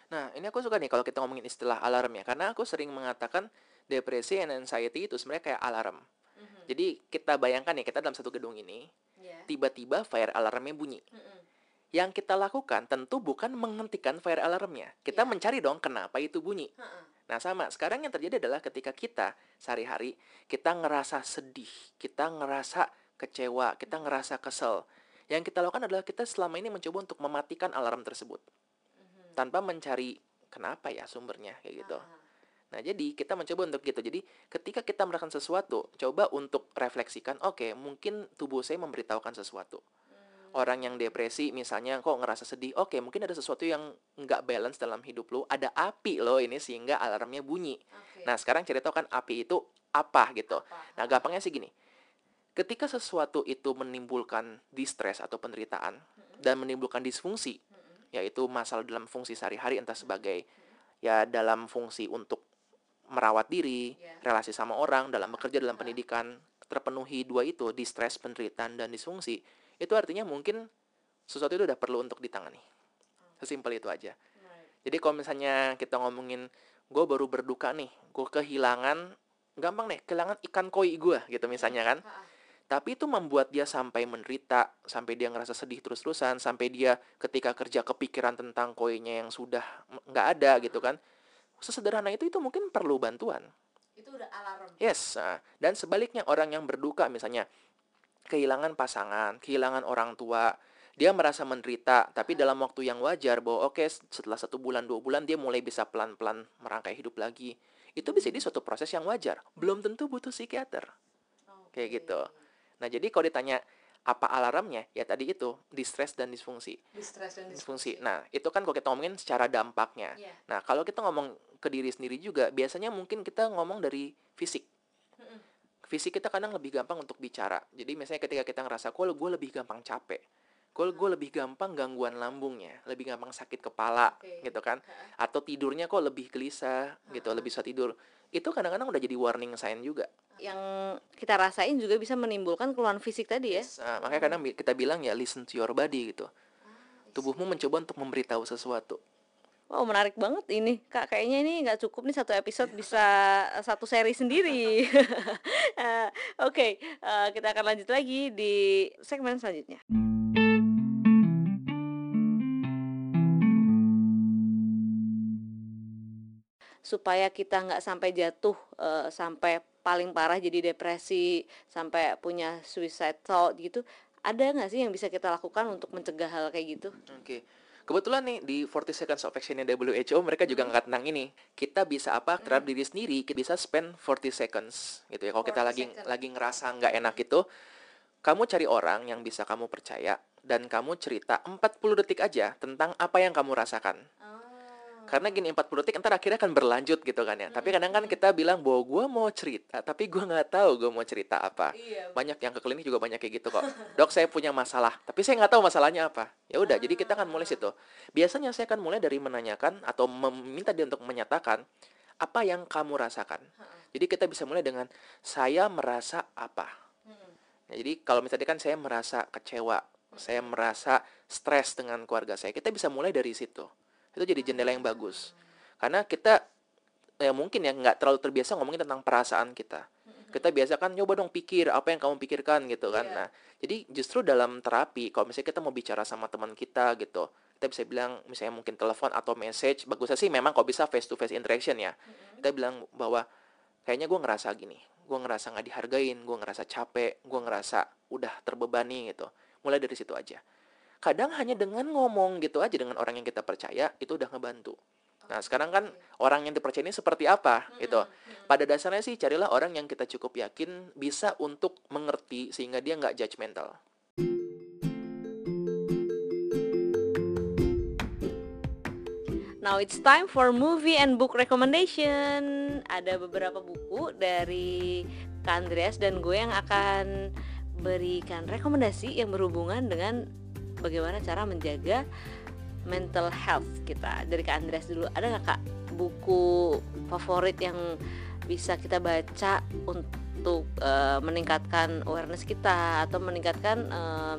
Nah, 0.09 0.33
ini 0.33 0.49
aku 0.49 0.65
suka 0.65 0.81
nih 0.81 0.89
kalau 0.89 1.05
kita 1.05 1.21
ngomongin 1.21 1.45
istilah 1.45 1.85
alarm 1.85 2.17
ya, 2.17 2.25
karena 2.25 2.57
aku 2.57 2.65
sering 2.65 2.89
mengatakan 2.89 3.53
depresi 3.93 4.41
and 4.41 4.57
anxiety 4.57 5.05
itu 5.05 5.21
sebenarnya 5.21 5.53
kayak 5.53 5.61
alarm. 5.61 6.01
Jadi 6.69 7.01
kita 7.09 7.41
bayangkan 7.41 7.73
ya, 7.81 7.85
kita 7.85 8.05
dalam 8.05 8.13
satu 8.13 8.29
gedung 8.29 8.53
ini, 8.53 8.85
tiba-tiba 9.49 10.05
fire 10.05 10.31
alarmnya 10.35 10.75
bunyi. 10.77 11.01
Yang 11.89 12.21
kita 12.21 12.37
lakukan 12.37 12.85
tentu 12.85 13.17
bukan 13.17 13.57
menghentikan 13.57 14.21
fire 14.21 14.45
alarmnya. 14.45 14.93
Kita 15.01 15.25
Iya. 15.25 15.31
mencari 15.31 15.59
dong 15.65 15.81
kenapa 15.81 16.21
itu 16.21 16.45
bunyi. 16.45 16.69
Nah, 17.29 17.41
sama. 17.41 17.69
Sekarang 17.73 18.05
yang 18.05 18.13
terjadi 18.13 18.41
adalah 18.41 18.61
ketika 18.61 18.93
kita 18.93 19.33
sehari-hari 19.57 20.17
kita 20.49 20.73
ngerasa 20.77 21.21
sedih, 21.25 21.69
kita 21.97 22.29
ngerasa 22.29 22.89
kecewa, 23.17 23.77
kita 23.81 24.01
ngerasa 24.01 24.37
kesel. 24.41 24.85
Yang 25.29 25.53
kita 25.53 25.61
lakukan 25.61 25.85
adalah 25.85 26.05
kita 26.05 26.25
selama 26.25 26.57
ini 26.57 26.73
mencoba 26.73 27.05
untuk 27.05 27.21
mematikan 27.21 27.73
alarm 27.77 28.01
tersebut. 28.01 28.41
Tanpa 29.37 29.61
mencari 29.61 30.17
kenapa 30.49 30.89
ya 30.89 31.05
sumbernya 31.05 31.57
kayak 31.61 31.85
gitu. 31.85 31.99
Nah, 32.69 32.85
jadi 32.85 33.17
kita 33.17 33.33
mencoba 33.33 33.65
untuk 33.65 33.81
gitu. 33.81 34.01
Jadi, 34.05 34.21
ketika 34.53 34.85
kita 34.85 35.09
merasakan 35.09 35.33
sesuatu, 35.33 35.89
coba 35.97 36.29
untuk 36.37 36.69
refleksikan, 36.77 37.41
oke, 37.41 37.73
mungkin 37.73 38.29
tubuh 38.37 38.61
saya 38.61 38.77
memberitahukan 38.85 39.33
sesuatu. 39.33 39.81
Orang 40.57 40.85
yang 40.85 40.97
depresi 40.97 41.53
misalnya 41.53 42.01
kok 42.01 42.17
ngerasa 42.17 42.45
sedih, 42.45 42.73
oke, 42.77 42.97
mungkin 43.05 43.25
ada 43.25 43.37
sesuatu 43.37 43.69
yang 43.69 43.93
nggak 44.17 44.49
balance 44.49 44.81
dalam 44.81 45.05
hidup 45.05 45.29
lo, 45.33 45.45
ada 45.49 45.73
api 45.77 46.25
lo 46.25 46.41
ini 46.41 46.57
sehingga 46.57 46.97
alarmnya 47.01 47.45
bunyi. 47.45 47.77
Nah, 48.25 48.37
sekarang 48.37 48.65
ceritakan 48.65 49.09
api 49.13 49.45
itu 49.45 49.61
apa 49.93 50.33
gitu. 50.37 50.61
Nah, 50.97 51.05
gampangnya 51.05 51.41
sih 51.41 51.53
gini. 51.53 51.69
Ketika 52.57 52.89
sesuatu 52.89 53.45
itu 53.45 53.71
menimbulkan 53.77 54.59
distress 54.73 55.21
atau 55.21 55.37
penderitaan 55.37 56.01
dan 56.41 56.59
menimbulkan 56.59 57.05
disfungsi, 57.05 57.61
yaitu 58.11 58.49
masalah 58.49 58.83
dalam 58.83 59.05
fungsi 59.05 59.37
sehari-hari 59.37 59.77
entah 59.77 59.95
sebagai 59.95 60.49
ya 60.99 61.29
dalam 61.29 61.69
fungsi 61.71 62.09
untuk 62.09 62.48
merawat 63.09 63.49
diri, 63.49 63.97
Ya. 63.97 64.15
relasi 64.23 64.53
sama 64.53 64.77
orang, 64.77 65.11
dalam 65.13 65.33
bekerja, 65.33 65.61
dalam 65.61 65.77
pendidikan, 65.77 66.37
terpenuhi 66.69 67.25
dua 67.25 67.43
itu, 67.49 67.73
distress, 67.73 68.21
penderitaan, 68.21 68.77
dan 68.77 68.93
disfungsi, 68.93 69.41
itu 69.81 69.93
artinya 69.97 70.27
mungkin 70.27 70.69
sesuatu 71.25 71.57
itu 71.57 71.65
udah 71.65 71.79
perlu 71.81 72.05
untuk 72.05 72.21
ditangani. 72.21 72.61
Sesimpel 73.41 73.79
itu 73.81 73.89
aja. 73.89 74.13
Jadi 74.85 74.97
kalau 75.01 75.21
misalnya 75.21 75.77
kita 75.77 76.01
ngomongin, 76.01 76.49
gue 76.89 77.05
baru 77.05 77.29
berduka 77.29 77.73
nih, 77.77 77.89
gue 78.13 78.27
kehilangan, 78.27 79.13
gampang 79.59 79.87
deh, 79.91 80.01
kehilangan 80.07 80.39
ikan 80.49 80.73
koi 80.73 80.97
gue 80.97 81.19
gitu 81.29 81.45
misalnya 81.51 81.85
kan. 81.85 81.99
Tapi 82.69 83.01
itu 83.01 83.09
membuat 83.09 83.49
dia 83.49 83.65
sampai 83.65 84.05
menderita, 84.05 84.77
sampai 84.85 85.17
dia 85.17 85.33
ngerasa 85.33 85.57
sedih 85.57 85.81
terus-terusan, 85.81 86.37
sampai 86.37 86.69
dia 86.69 87.01
ketika 87.17 87.57
kerja 87.57 87.81
kepikiran 87.81 88.37
tentang 88.37 88.77
koinya 88.77 89.25
yang 89.25 89.33
sudah 89.33 89.65
nggak 90.05 90.27
ada 90.37 90.61
gitu 90.61 90.77
kan. 90.81 91.01
Sesederhana 91.59 92.15
itu 92.15 92.27
itu 92.27 92.39
mungkin 92.39 92.71
perlu 92.71 92.99
bantuan. 92.99 93.43
itu 93.99 94.15
udah 94.15 94.31
alarm 94.31 94.71
Yes, 94.79 95.19
nah, 95.19 95.43
dan 95.59 95.75
sebaliknya 95.75 96.23
orang 96.31 96.55
yang 96.55 96.63
berduka 96.71 97.11
misalnya 97.11 97.51
kehilangan 98.31 98.79
pasangan, 98.79 99.43
kehilangan 99.43 99.83
orang 99.83 100.15
tua, 100.15 100.55
dia 100.99 101.15
merasa 101.15 101.43
menderita, 101.43 102.11
tapi 102.11 102.35
dalam 102.35 102.59
waktu 102.59 102.91
yang 102.91 102.99
wajar 102.99 103.39
bahwa 103.39 103.71
oke 103.71 103.83
setelah 103.87 104.35
satu 104.35 104.59
bulan 104.59 104.87
dua 104.87 104.99
bulan 104.99 105.23
dia 105.23 105.39
mulai 105.39 105.63
bisa 105.63 105.87
pelan-pelan 105.87 106.43
merangkai 106.59 106.95
hidup 106.99 107.19
lagi. 107.19 107.55
Itu 107.95 108.11
bisa 108.11 108.31
jadi 108.31 108.43
suatu 108.43 108.63
proses 108.63 108.91
yang 108.91 109.07
wajar. 109.07 109.43
Belum 109.55 109.79
tentu 109.79 110.07
butuh 110.07 110.35
psikiater. 110.35 110.87
Kayak 111.71 112.03
gitu. 112.03 112.21
Nah 112.83 112.87
jadi 112.91 113.07
kalau 113.15 113.27
ditanya 113.27 113.59
apa 114.09 114.25
alarmnya, 114.25 114.89
ya 114.97 115.05
tadi 115.05 115.29
itu 115.29 115.53
distress 115.69 116.17
dan 116.17 116.33
disfungsi. 116.33 116.81
distress 116.97 117.37
dan 117.37 117.53
Disfungsi. 117.53 118.01
Nah 118.01 118.25
itu 118.33 118.49
kan 118.49 118.65
kalau 118.65 118.73
kita 118.73 118.89
ngomongin 118.89 119.21
secara 119.21 119.45
dampaknya. 119.53 120.17
Iya. 120.17 120.33
Nah, 120.49 120.65
kalau 120.65 120.81
kita 120.81 121.05
ngomong 121.05 121.37
ke 121.61 121.69
diri 121.69 121.93
sendiri 121.93 122.17
juga, 122.17 122.49
biasanya 122.49 122.89
mungkin 122.89 123.21
kita 123.21 123.53
ngomong 123.53 123.85
dari 123.85 124.17
fisik. 124.33 124.65
Fisik 125.89 126.21
kita 126.21 126.29
kadang 126.29 126.53
lebih 126.53 126.81
gampang 126.81 127.01
untuk 127.01 127.17
bicara. 127.17 127.61
Jadi 127.73 127.97
misalnya 127.97 128.21
ketika 128.21 128.45
kita 128.45 128.61
ngerasa, 128.65 128.93
kok 128.93 129.09
gue 129.09 129.31
lebih 129.33 129.53
gampang 129.53 129.81
capek. 129.81 130.21
Kok 130.73 130.93
gue 130.93 131.09
lebih 131.17 131.33
gampang 131.33 131.73
gangguan 131.73 132.21
lambungnya, 132.21 132.85
lebih 132.85 133.09
gampang 133.09 133.33
sakit 133.33 133.73
kepala, 133.73 134.13
Oke. 134.21 134.45
gitu 134.45 134.61
kan. 134.61 134.85
Atau 135.17 135.41
tidurnya 135.41 135.89
kok 135.89 136.05
lebih 136.05 136.29
gelisah, 136.29 136.93
gitu, 137.09 137.33
lebih 137.33 137.49
susah 137.49 137.65
tidur. 137.65 137.97
Itu 138.29 138.53
kadang-kadang 138.53 138.89
udah 138.89 139.01
jadi 139.01 139.17
warning 139.17 139.57
sign 139.57 139.81
juga. 139.81 140.07
yang 140.39 140.55
kita 141.19 141.35
rasain 141.35 141.75
juga 141.83 141.99
bisa 141.99 142.15
menimbulkan 142.15 142.71
keluhan 142.71 143.03
fisik 143.03 143.27
tadi 143.27 143.59
ya 143.59 143.65
Nah, 143.83 144.07
makanya 144.07 144.23
kadang 144.31 144.41
kita 144.47 144.71
bilang 144.71 145.03
ya 145.03 145.11
listen 145.11 145.43
to 145.43 145.59
your 145.59 145.75
body 145.75 146.15
gitu. 146.15 146.31
Tubuhmu 147.11 147.43
mencoba 147.43 147.83
untuk 147.83 147.99
memberitahu 147.99 148.47
sesuatu. 148.47 149.03
Wow 149.69 149.83
menarik 149.85 150.15
banget 150.17 150.47
ini 150.49 150.81
kak 150.89 151.13
kayaknya 151.13 151.45
ini 151.45 151.53
nggak 151.67 151.83
cukup 151.85 152.07
nih 152.09 152.17
satu 152.17 152.33
episode 152.33 152.71
bisa 152.73 153.05
satu 153.61 153.85
seri 153.85 154.15
sendiri. 154.15 154.87
Eh, 155.79 156.11
Oke 156.43 156.79
eh, 156.83 157.29
kita 157.31 157.55
akan 157.55 157.75
lanjut 157.75 157.87
lagi 157.87 158.35
di 158.35 158.91
segmen 158.99 159.39
selanjutnya. 159.39 159.79
Supaya 166.89 167.29
kita 167.29 167.61
nggak 167.69 167.85
sampai 167.85 168.17
jatuh 168.17 168.57
eh, 168.81 169.13
sampai 169.13 169.61
paling 169.85 170.17
parah 170.17 170.41
jadi 170.41 170.73
depresi 170.73 171.45
sampai 171.69 172.17
punya 172.17 172.65
suicide 172.65 173.21
thought 173.21 173.61
gitu. 173.61 173.85
Ada 174.25 174.57
nggak 174.57 174.69
sih 174.73 174.81
yang 174.81 174.93
bisa 174.93 175.13
kita 175.13 175.29
lakukan 175.29 175.69
untuk 175.69 175.93
mencegah 175.93 176.33
hal 176.33 176.49
kayak 176.49 176.81
gitu? 176.81 176.89
Oke. 177.21 177.45
Kebetulan 177.89 178.21
nih 178.21 178.39
di 178.45 178.57
40 178.69 178.93
Seconds 178.93 179.25
of 179.25 179.33
Action 179.33 179.65
WHO 179.65 180.21
mereka 180.21 180.45
juga 180.45 180.69
ngangkat 180.69 180.93
tentang 180.93 181.05
ini. 181.09 181.33
Kita 181.57 181.89
bisa 181.89 182.13
apa 182.13 182.37
terhadap 182.37 182.69
diri 182.69 182.85
sendiri, 182.85 183.25
kita 183.25 183.33
bisa 183.33 183.57
spend 183.57 183.97
40 183.97 184.29
seconds 184.29 185.09
gitu 185.09 185.25
ya. 185.25 185.33
Kalau 185.33 185.47
kita 185.49 185.65
40 185.65 185.69
lagi 185.73 185.85
second. 185.89 186.05
lagi 186.05 186.27
ngerasa 186.29 186.65
nggak 186.77 186.93
enak 187.01 187.15
itu, 187.17 187.41
kamu 188.21 188.43
cari 188.45 188.67
orang 188.69 189.09
yang 189.09 189.25
bisa 189.25 189.49
kamu 189.49 189.73
percaya 189.73 190.21
dan 190.45 190.69
kamu 190.69 191.01
cerita 191.01 191.41
40 191.49 192.01
detik 192.05 192.21
aja 192.21 192.53
tentang 192.61 192.93
apa 193.01 193.25
yang 193.25 193.33
kamu 193.33 193.57
rasakan. 193.57 194.05
Karena 195.09 195.33
gini 195.33 195.49
40 195.51 195.81
detik 195.83 195.97
ntar 195.99 196.13
akhirnya 196.13 196.37
akan 196.37 196.53
berlanjut 196.53 197.01
gitu 197.01 197.23
kan 197.25 197.37
ya. 197.41 197.49
Tapi 197.49 197.69
kadang 197.73 197.91
kan 197.91 198.05
kita 198.05 198.31
bilang 198.37 198.61
bahwa 198.61 198.85
gue 198.85 199.05
mau 199.09 199.29
cerita, 199.33 199.81
tapi 199.81 200.07
gue 200.07 200.21
nggak 200.21 200.53
tahu 200.53 200.71
gue 200.85 200.91
mau 200.93 201.03
cerita 201.03 201.41
apa. 201.41 201.73
Iya. 201.73 202.13
Banyak 202.13 202.39
yang 202.39 202.53
ke 202.53 202.61
klinik 202.61 202.85
juga 202.85 203.01
banyak 203.01 203.17
kayak 203.17 203.41
gitu 203.41 203.49
kok. 203.49 203.65
Dok 203.97 204.11
saya 204.13 204.29
punya 204.29 204.53
masalah, 204.53 204.93
tapi 205.03 205.25
saya 205.25 205.41
nggak 205.41 205.53
tahu 205.57 205.65
masalahnya 205.65 206.13
apa. 206.13 206.29
Ya 206.53 206.61
udah, 206.61 206.77
jadi 206.77 206.95
kita 206.95 207.17
akan 207.17 207.29
mulai 207.33 207.49
situ. 207.49 207.73
Biasanya 208.13 208.53
saya 208.53 208.69
akan 208.69 208.81
mulai 208.85 209.01
dari 209.01 209.17
menanyakan 209.17 209.81
atau 209.83 210.05
meminta 210.05 210.77
dia 210.77 210.85
untuk 210.85 211.01
menyatakan 211.03 211.65
apa 212.19 212.41
yang 212.45 212.69
kamu 212.69 212.99
rasakan. 212.99 213.41
Jadi 213.95 214.05
kita 214.05 214.29
bisa 214.29 214.45
mulai 214.45 214.61
dengan 214.61 214.85
saya 215.25 215.67
merasa 215.73 216.29
apa. 216.37 216.69
Nah, 217.69 217.77
jadi 217.77 218.01
kalau 218.01 218.25
misalnya 218.25 218.49
kan 218.49 218.61
saya 218.61 218.77
merasa 218.81 219.29
kecewa, 219.29 219.81
saya 220.17 220.41
merasa 220.41 221.05
stres 221.29 221.77
dengan 221.77 222.05
keluarga 222.09 222.35
saya, 222.35 222.53
kita 222.53 222.73
bisa 222.73 222.89
mulai 222.89 223.13
dari 223.13 223.37
situ. 223.37 223.65
Itu 224.15 224.25
jadi 224.25 224.41
jendela 224.43 224.71
yang 224.73 224.85
bagus. 224.85 225.33
Karena 225.79 226.05
kita 226.05 226.45
ya 227.19 227.35
mungkin 227.35 227.67
ya 227.67 227.73
nggak 227.75 227.99
terlalu 227.99 228.19
terbiasa 228.23 228.55
ngomongin 228.59 228.87
tentang 228.87 229.03
perasaan 229.03 229.53
kita. 229.57 229.87
Kita 230.29 230.53
biasa 230.53 230.77
kan 230.77 230.93
nyoba 230.93 231.25
dong 231.25 231.33
pikir 231.33 231.73
apa 231.73 231.89
yang 231.89 232.01
kamu 232.01 232.21
pikirkan 232.21 232.69
gitu 232.69 232.93
kan. 232.93 233.09
Iya. 233.09 233.17
Nah, 233.17 233.29
jadi 233.65 233.77
justru 233.89 234.21
dalam 234.21 234.61
terapi 234.61 235.09
kalau 235.09 235.33
misalnya 235.33 235.49
kita 235.51 235.61
mau 235.65 235.73
bicara 235.73 236.05
sama 236.05 236.29
teman 236.29 236.53
kita 236.53 236.93
gitu, 237.01 237.33
kita 237.59 237.75
bisa 237.75 237.83
bilang 237.91 238.23
misalnya 238.31 238.55
mungkin 238.55 238.79
telepon 238.79 239.11
atau 239.11 239.35
message 239.35 239.83
bagusnya 239.91 240.15
sih 240.15 240.31
memang 240.31 240.55
kok 240.55 240.63
bisa 240.63 240.87
face 240.87 241.11
to 241.11 241.19
face 241.19 241.35
interaction 241.35 241.75
ya 241.75 241.91
kita 242.39 242.55
bilang 242.55 242.87
bahwa 242.95 243.27
kayaknya 243.83 244.07
gue 244.07 244.15
ngerasa 244.15 244.55
gini 244.55 244.79
gue 244.79 245.19
ngerasa 245.19 245.51
nggak 245.59 245.67
dihargain 245.67 246.23
gue 246.23 246.37
ngerasa 246.39 246.63
capek 246.71 247.19
gue 247.19 247.41
ngerasa 247.43 247.83
udah 248.15 248.31
terbebani 248.47 249.11
gitu 249.11 249.27
mulai 249.67 249.83
dari 249.83 249.99
situ 249.99 250.15
aja 250.15 250.39
kadang 250.99 251.31
hanya 251.35 251.55
dengan 251.55 251.87
ngomong 251.91 252.43
gitu 252.43 252.59
aja 252.59 252.75
dengan 252.75 252.99
orang 252.99 253.23
yang 253.23 253.27
kita 253.27 253.43
percaya 253.47 253.95
itu 254.03 254.19
udah 254.19 254.31
ngebantu 254.31 254.75
Nah, 255.29 255.45
sekarang 255.45 255.69
kan 255.69 255.85
orang 256.25 256.49
yang 256.49 256.57
dipercaya 256.57 256.89
ini 256.89 256.95
seperti 256.97 257.29
apa 257.29 257.69
gitu. 257.77 258.01
Pada 258.49 258.65
dasarnya 258.65 259.05
sih 259.05 259.21
carilah 259.21 259.53
orang 259.53 259.77
yang 259.77 259.85
kita 259.85 260.09
cukup 260.09 260.41
yakin 260.41 260.89
bisa 260.97 261.37
untuk 261.37 261.85
mengerti 261.93 262.49
sehingga 262.49 262.81
dia 262.81 262.97
nggak 262.97 263.13
judgmental. 263.13 263.77
Now 269.61 269.77
it's 269.85 270.01
time 270.01 270.33
for 270.33 270.49
movie 270.49 270.97
and 270.97 271.21
book 271.21 271.37
recommendation. 271.37 272.81
Ada 272.89 273.21
beberapa 273.21 273.61
buku 273.61 274.17
dari 274.17 275.05
Kak 275.45 275.69
Andreas 275.69 276.01
dan 276.01 276.25
gue 276.25 276.41
yang 276.41 276.57
akan 276.57 277.37
berikan 277.85 278.49
rekomendasi 278.49 279.21
yang 279.21 279.29
berhubungan 279.29 279.93
dengan 279.93 280.25
bagaimana 280.79 281.23
cara 281.23 281.45
menjaga 281.45 282.07
mental 282.89 283.29
health 283.29 283.69
kita. 283.85 284.25
Dari 284.25 284.43
Kak 284.43 284.65
Andreas 284.65 284.89
dulu, 284.89 285.07
ada 285.13 285.27
nggak 285.37 285.45
Kak 285.45 285.61
buku 285.93 286.79
favorit 287.11 287.59
yang 287.61 287.77
bisa 288.49 288.81
kita 288.81 288.97
baca 289.03 289.61
untuk 289.85 290.65
uh, 290.81 291.21
meningkatkan 291.21 292.07
awareness 292.09 292.49
kita 292.49 293.05
atau 293.05 293.21
meningkatkan 293.21 293.91
uh, 293.93 294.37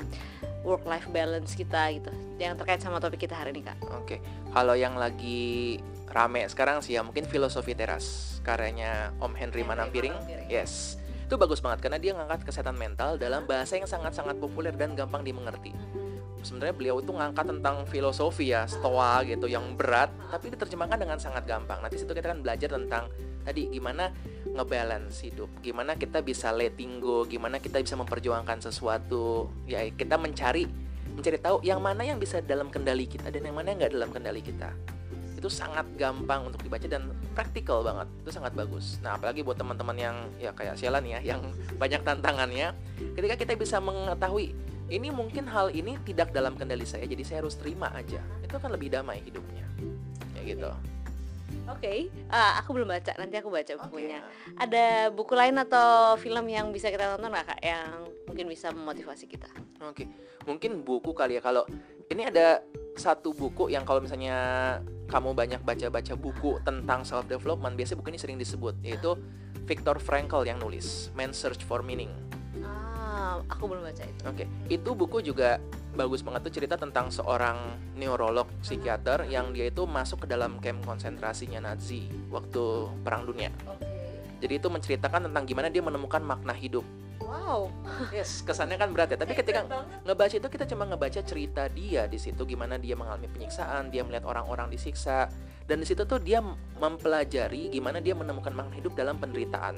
work 0.66 0.84
life 0.90 1.06
balance 1.14 1.54
kita 1.54 1.94
gitu 1.94 2.12
yang 2.42 2.58
terkait 2.58 2.82
sama 2.82 2.98
topik 2.98 3.28
kita 3.28 3.38
hari 3.38 3.54
ini 3.54 3.64
kak. 3.64 3.78
Oke, 3.94 4.18
kalau 4.52 4.74
yang 4.74 4.98
lagi 4.98 5.78
rame 6.10 6.42
sekarang 6.50 6.82
sih 6.82 6.98
ya 6.98 7.06
mungkin 7.06 7.30
filosofi 7.30 7.78
teras 7.78 8.40
karyanya 8.42 9.14
Om 9.22 9.38
Henry, 9.38 9.62
Henry 9.62 9.64
Manampiring. 9.64 10.16
Yes, 10.50 10.98
itu 11.30 11.38
bagus 11.38 11.62
banget 11.62 11.86
karena 11.86 12.02
dia 12.02 12.12
ngangkat 12.18 12.50
kesehatan 12.50 12.74
mental 12.74 13.22
dalam 13.22 13.46
bahasa 13.46 13.78
yang 13.78 13.86
sangat-sangat 13.86 14.42
populer 14.42 14.74
dan 14.74 14.98
gampang 14.98 15.22
dimengerti. 15.22 15.76
Sebenarnya 16.42 16.76
beliau 16.76 16.96
itu 17.04 17.12
ngangkat 17.12 17.46
tentang 17.52 17.84
filosofi 17.86 18.52
ya, 18.52 18.64
stoa 18.66 19.24
gitu 19.28 19.46
yang 19.46 19.76
berat, 19.76 20.10
tapi 20.32 20.52
diterjemahkan 20.54 20.98
dengan 21.00 21.18
sangat 21.20 21.44
gampang. 21.46 21.84
Nanti 21.84 22.00
situ 22.00 22.12
kita 22.12 22.32
akan 22.32 22.42
belajar 22.42 22.70
tentang 22.72 23.12
tadi 23.44 23.72
gimana 23.72 24.12
ngebalance 24.46 25.24
hidup, 25.26 25.50
gimana 25.60 25.96
kita 26.00 26.24
bisa 26.24 26.52
letting 26.56 27.04
go, 27.04 27.28
gimana 27.28 27.60
kita 27.60 27.80
bisa 27.84 28.00
memperjuangkan 28.00 28.64
sesuatu. 28.64 29.52
Ya 29.68 29.84
kita 29.92 30.16
mencari 30.16 30.68
mencari 31.20 31.38
tahu 31.42 31.60
yang 31.68 31.84
mana 31.84 32.08
yang 32.08 32.16
bisa 32.16 32.40
dalam 32.40 32.72
kendali 32.72 33.04
kita 33.04 33.28
dan 33.28 33.44
yang 33.44 33.56
mana 33.58 33.76
yang 33.76 33.84
nggak 33.84 33.94
dalam 33.98 34.12
kendali 34.16 34.40
kita 34.40 34.72
itu 35.40 35.48
sangat 35.48 35.88
gampang 35.96 36.52
untuk 36.52 36.60
dibaca 36.60 36.84
dan 36.84 37.16
praktikal 37.32 37.80
banget 37.80 38.08
itu 38.24 38.32
sangat 38.36 38.52
bagus 38.52 39.00
nah 39.00 39.16
apalagi 39.16 39.40
buat 39.40 39.56
teman-teman 39.56 39.96
yang 39.96 40.16
ya 40.36 40.52
kayak 40.52 40.76
nih 40.76 41.12
ya 41.16 41.36
yang 41.36 41.42
banyak 41.82 42.04
tantangannya 42.04 42.76
ketika 43.16 43.36
kita 43.40 43.56
bisa 43.56 43.80
mengetahui 43.80 44.52
ini 44.90 45.14
mungkin 45.14 45.46
hal 45.46 45.70
ini 45.70 45.96
tidak 46.04 46.34
dalam 46.34 46.58
kendali 46.58 46.86
saya 46.86 47.06
jadi 47.06 47.24
saya 47.24 47.38
harus 47.46 47.56
terima 47.56 47.94
aja 47.94 48.20
itu 48.42 48.54
akan 48.54 48.74
lebih 48.74 48.90
damai 48.94 49.22
hidupnya 49.24 49.66
ya 50.38 50.42
gitu 50.44 50.72
Oke, 51.70 52.10
okay. 52.10 52.34
uh, 52.34 52.58
aku 52.58 52.74
belum 52.74 52.90
baca. 52.90 53.14
Nanti 53.22 53.38
aku 53.38 53.54
baca 53.54 53.74
bukunya. 53.78 54.26
Okay. 54.26 54.58
Ada 54.58 54.86
buku 55.14 55.38
lain 55.38 55.54
atau 55.62 56.18
film 56.18 56.50
yang 56.50 56.74
bisa 56.74 56.90
kita 56.90 57.14
tonton 57.14 57.30
nggak 57.30 57.46
kak? 57.46 57.60
Yang 57.62 57.90
mungkin 58.26 58.46
bisa 58.50 58.68
memotivasi 58.74 59.30
kita? 59.30 59.50
Oke, 59.86 60.06
okay. 60.06 60.08
mungkin 60.50 60.82
buku 60.82 61.14
kali 61.14 61.38
ya. 61.38 61.42
Kalau 61.46 61.70
ini 62.10 62.26
ada 62.26 62.66
satu 62.98 63.38
buku 63.38 63.70
yang 63.70 63.86
kalau 63.86 64.02
misalnya 64.02 64.38
kamu 65.14 65.38
banyak 65.38 65.62
baca-baca 65.62 66.18
buku 66.18 66.58
tentang 66.66 67.06
self 67.06 67.30
development, 67.30 67.78
biasanya 67.78 68.02
buku 68.02 68.10
ini 68.18 68.22
sering 68.22 68.38
disebut, 68.42 68.74
yaitu 68.82 69.14
Viktor 69.70 70.02
Frankl 70.02 70.50
yang 70.50 70.58
nulis 70.58 71.14
Man 71.14 71.38
Search 71.38 71.62
for 71.62 71.86
Meaning. 71.86 72.10
Ah, 72.66 72.89
aku 73.48 73.64
belum 73.70 73.84
baca 73.86 74.04
itu. 74.04 74.22
Oke, 74.26 74.44
okay. 74.44 74.48
itu 74.72 74.90
buku 74.94 75.24
juga 75.24 75.62
bagus 75.94 76.22
banget 76.22 76.48
tuh 76.48 76.54
cerita 76.54 76.76
tentang 76.78 77.10
seorang 77.10 77.76
neurolog 77.98 78.48
psikiater 78.62 79.28
yang 79.28 79.52
dia 79.52 79.68
itu 79.68 79.84
masuk 79.84 80.24
ke 80.24 80.28
dalam 80.30 80.62
camp 80.62 80.86
konsentrasinya 80.86 81.60
Nazi 81.60 82.08
waktu 82.30 82.88
Perang 83.04 83.26
Dunia. 83.26 83.52
Jadi 84.40 84.54
itu 84.56 84.68
menceritakan 84.72 85.28
tentang 85.28 85.44
gimana 85.44 85.68
dia 85.68 85.84
menemukan 85.84 86.24
makna 86.24 86.56
hidup. 86.56 86.88
Wow. 87.20 87.70
Yes, 88.16 88.42
kesannya 88.42 88.80
kan 88.80 88.96
berat 88.96 89.12
ya. 89.12 89.20
Tapi 89.20 89.36
ketika 89.36 89.68
ngebaca 90.08 90.34
itu 90.34 90.48
kita 90.48 90.66
cuma 90.66 90.88
ngebaca 90.88 91.20
cerita 91.20 91.68
dia 91.68 92.08
di 92.08 92.16
situ 92.16 92.48
gimana 92.48 92.80
dia 92.80 92.96
mengalami 92.96 93.28
penyiksaan, 93.28 93.92
dia 93.92 94.02
melihat 94.08 94.24
orang-orang 94.26 94.72
disiksa, 94.72 95.28
dan 95.70 95.78
di 95.78 95.86
situ 95.86 96.02
tuh 96.08 96.18
dia 96.18 96.42
mempelajari 96.82 97.70
gimana 97.70 98.02
dia 98.02 98.18
menemukan 98.18 98.50
makna 98.50 98.74
hidup 98.74 98.98
dalam 98.98 99.22
penderitaan 99.22 99.78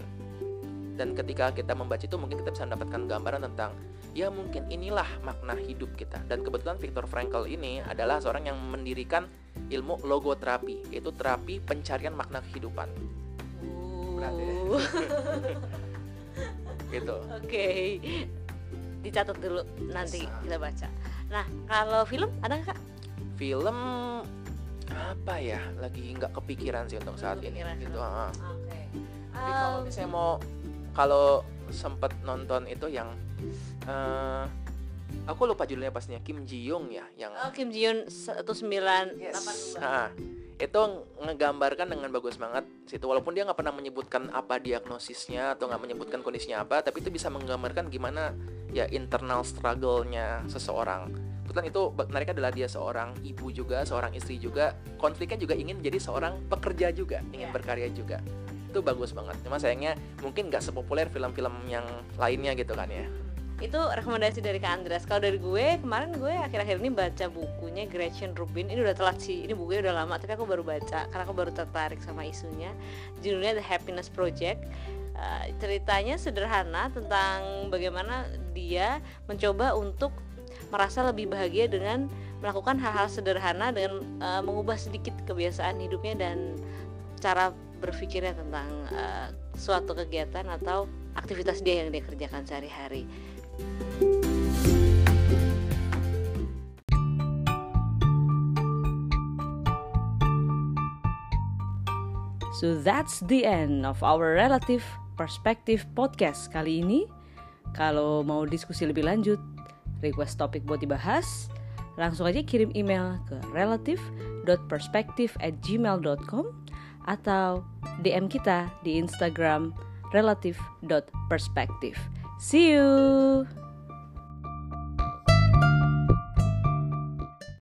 dan 1.01 1.17
ketika 1.17 1.49
kita 1.49 1.73
membaca 1.73 2.05
itu 2.05 2.13
mungkin 2.13 2.45
kita 2.45 2.53
bisa 2.53 2.69
mendapatkan 2.69 3.09
gambaran 3.09 3.41
tentang 3.49 3.73
ya 4.13 4.29
mungkin 4.29 4.69
inilah 4.69 5.09
makna 5.25 5.57
hidup 5.57 5.89
kita. 5.97 6.21
Dan 6.29 6.45
kebetulan 6.45 6.77
Viktor 6.77 7.09
Frankl 7.09 7.49
ini 7.49 7.81
adalah 7.81 8.21
seorang 8.21 8.45
yang 8.45 8.61
mendirikan 8.69 9.25
ilmu 9.73 9.97
logoterapi 10.05 10.93
yaitu 10.93 11.09
terapi 11.17 11.57
pencarian 11.57 12.13
makna 12.13 12.45
kehidupan. 12.45 12.85
Berat 14.13 14.35
ya. 14.37 14.53
Gitu. 16.93 17.17
Oke. 17.17 17.49
Okay. 17.49 17.81
dicatat 19.01 19.33
dulu 19.41 19.65
nanti 19.89 20.29
kita 20.45 20.61
baca. 20.61 20.85
Nah 21.33 21.41
kalau 21.65 22.05
film 22.05 22.29
ada 22.45 22.61
nggak 22.61 22.77
film 23.41 23.77
apa 24.93 25.35
ya? 25.41 25.57
Lagi 25.81 26.13
nggak 26.13 26.37
kepikiran 26.37 26.85
sih 26.85 27.01
untuk 27.01 27.17
saat 27.17 27.41
ini. 27.41 27.65
gitu 27.81 27.97
oke. 27.97 28.37
Okay. 28.69 28.85
Tapi 29.33 29.51
kalau 29.57 29.79
misalnya 29.81 30.09
mau 30.13 30.37
kalau 30.91 31.45
sempet 31.71 32.11
nonton 32.27 32.67
itu 32.67 32.91
yang 32.91 33.15
uh, 33.87 34.43
aku 35.27 35.47
lupa 35.47 35.63
judulnya 35.63 35.91
pastinya 35.93 36.19
Kim 36.19 36.43
Ji 36.43 36.67
Young 36.67 36.91
ya 36.91 37.05
yang 37.15 37.31
oh, 37.35 37.51
Kim 37.55 37.71
Ji 37.71 37.87
Young 37.87 38.07
1982 38.07 39.19
yes. 39.19 39.75
nah, 39.79 40.11
itu 40.61 40.81
ngegambarkan 41.17 41.89
dengan 41.89 42.13
bagus 42.13 42.37
banget 42.37 42.69
situ. 42.85 43.09
Walaupun 43.09 43.33
dia 43.33 43.41
nggak 43.49 43.57
pernah 43.57 43.73
menyebutkan 43.73 44.29
apa 44.29 44.61
diagnosisnya 44.61 45.57
atau 45.57 45.65
nggak 45.65 45.81
menyebutkan 45.81 46.21
kondisinya 46.21 46.61
apa 46.61 46.85
tapi 46.85 47.01
itu 47.01 47.09
bisa 47.09 47.33
menggambarkan 47.33 47.89
gimana 47.89 48.37
ya 48.69 48.85
internal 48.93 49.41
struggle-nya 49.41 50.45
seseorang. 50.45 51.09
Kebetulan 51.49 51.67
itu 51.67 51.81
menariknya 51.97 52.35
adalah 52.37 52.53
dia 52.53 52.67
seorang 52.69 53.09
ibu 53.25 53.49
juga 53.49 53.81
seorang 53.83 54.13
istri 54.13 54.37
juga. 54.37 54.77
Konfliknya 55.01 55.41
juga 55.41 55.57
ingin 55.57 55.81
menjadi 55.81 55.97
seorang 55.97 56.45
pekerja 56.45 56.93
juga 56.93 57.25
ingin 57.33 57.49
yeah. 57.49 57.55
berkarya 57.57 57.89
juga 57.89 58.21
itu 58.71 58.79
bagus 58.79 59.11
banget. 59.11 59.35
Cuma 59.43 59.59
sayangnya 59.59 59.99
mungkin 60.23 60.47
nggak 60.47 60.63
sepopuler 60.63 61.11
film-film 61.11 61.51
yang 61.67 61.83
lainnya 62.15 62.55
gitu 62.55 62.71
kan 62.71 62.87
ya. 62.87 63.05
Itu 63.61 63.77
rekomendasi 63.77 64.41
dari 64.41 64.57
Kak 64.57 64.81
Andreas. 64.81 65.05
Kalau 65.05 65.21
dari 65.21 65.37
gue 65.37 65.77
kemarin 65.83 66.17
gue 66.17 66.33
akhir-akhir 66.33 66.81
ini 66.81 66.89
baca 66.89 67.29
bukunya 67.29 67.85
Gretchen 67.85 68.33
Rubin. 68.33 68.71
Ini 68.71 68.81
udah 68.81 68.95
telat 68.97 69.21
sih 69.21 69.45
ini 69.45 69.53
bukunya 69.53 69.85
udah 69.85 70.01
lama 70.01 70.17
tapi 70.17 70.33
aku 70.33 70.49
baru 70.49 70.65
baca 70.65 71.05
karena 71.05 71.23
aku 71.27 71.35
baru 71.35 71.51
tertarik 71.53 72.01
sama 72.01 72.25
isunya. 72.25 72.73
Judulnya 73.21 73.59
The 73.59 73.65
Happiness 73.65 74.09
Project. 74.09 74.65
Uh, 75.11 75.53
ceritanya 75.61 76.17
sederhana 76.17 76.89
tentang 76.89 77.69
bagaimana 77.69 78.25
dia 78.57 78.97
mencoba 79.29 79.77
untuk 79.77 80.09
merasa 80.73 81.05
lebih 81.05 81.29
bahagia 81.29 81.69
dengan 81.69 82.09
melakukan 82.41 82.81
hal-hal 82.81 83.05
sederhana 83.05 83.69
dengan 83.69 84.01
uh, 84.17 84.41
mengubah 84.41 84.79
sedikit 84.79 85.13
kebiasaan 85.29 85.77
hidupnya 85.77 86.17
dan 86.17 86.57
cara 87.21 87.53
berpikirnya 87.77 88.33
tentang 88.33 88.69
uh, 88.89 89.29
suatu 89.53 89.93
kegiatan 89.93 90.43
atau 90.49 90.89
aktivitas 91.13 91.61
dia 91.61 91.85
yang 91.85 91.93
dia 91.93 92.01
kerjakan 92.01 92.43
sehari-hari. 92.43 93.05
So 102.61 102.77
that's 102.77 103.25
the 103.25 103.41
end 103.41 103.89
of 103.89 104.05
our 104.05 104.37
relative 104.37 104.85
perspective 105.17 105.81
podcast 105.97 106.53
kali 106.53 106.85
ini. 106.85 107.09
Kalau 107.73 108.21
mau 108.21 108.45
diskusi 108.45 108.85
lebih 108.85 109.01
lanjut, 109.01 109.41
request 110.05 110.37
topik 110.37 110.61
buat 110.69 110.77
dibahas, 110.77 111.49
langsung 111.97 112.29
aja 112.29 112.45
kirim 112.45 112.69
email 112.77 113.17
ke 113.25 113.41
relative.perspective 113.49 115.33
at 115.41 115.57
gmail.com 115.65 116.60
atau 117.05 117.63
DM 118.01 118.27
kita 118.27 118.69
di 118.81 118.97
Instagram 118.97 119.73
relative.perspective. 120.11 121.97
See 122.41 122.73
you! 122.73 123.60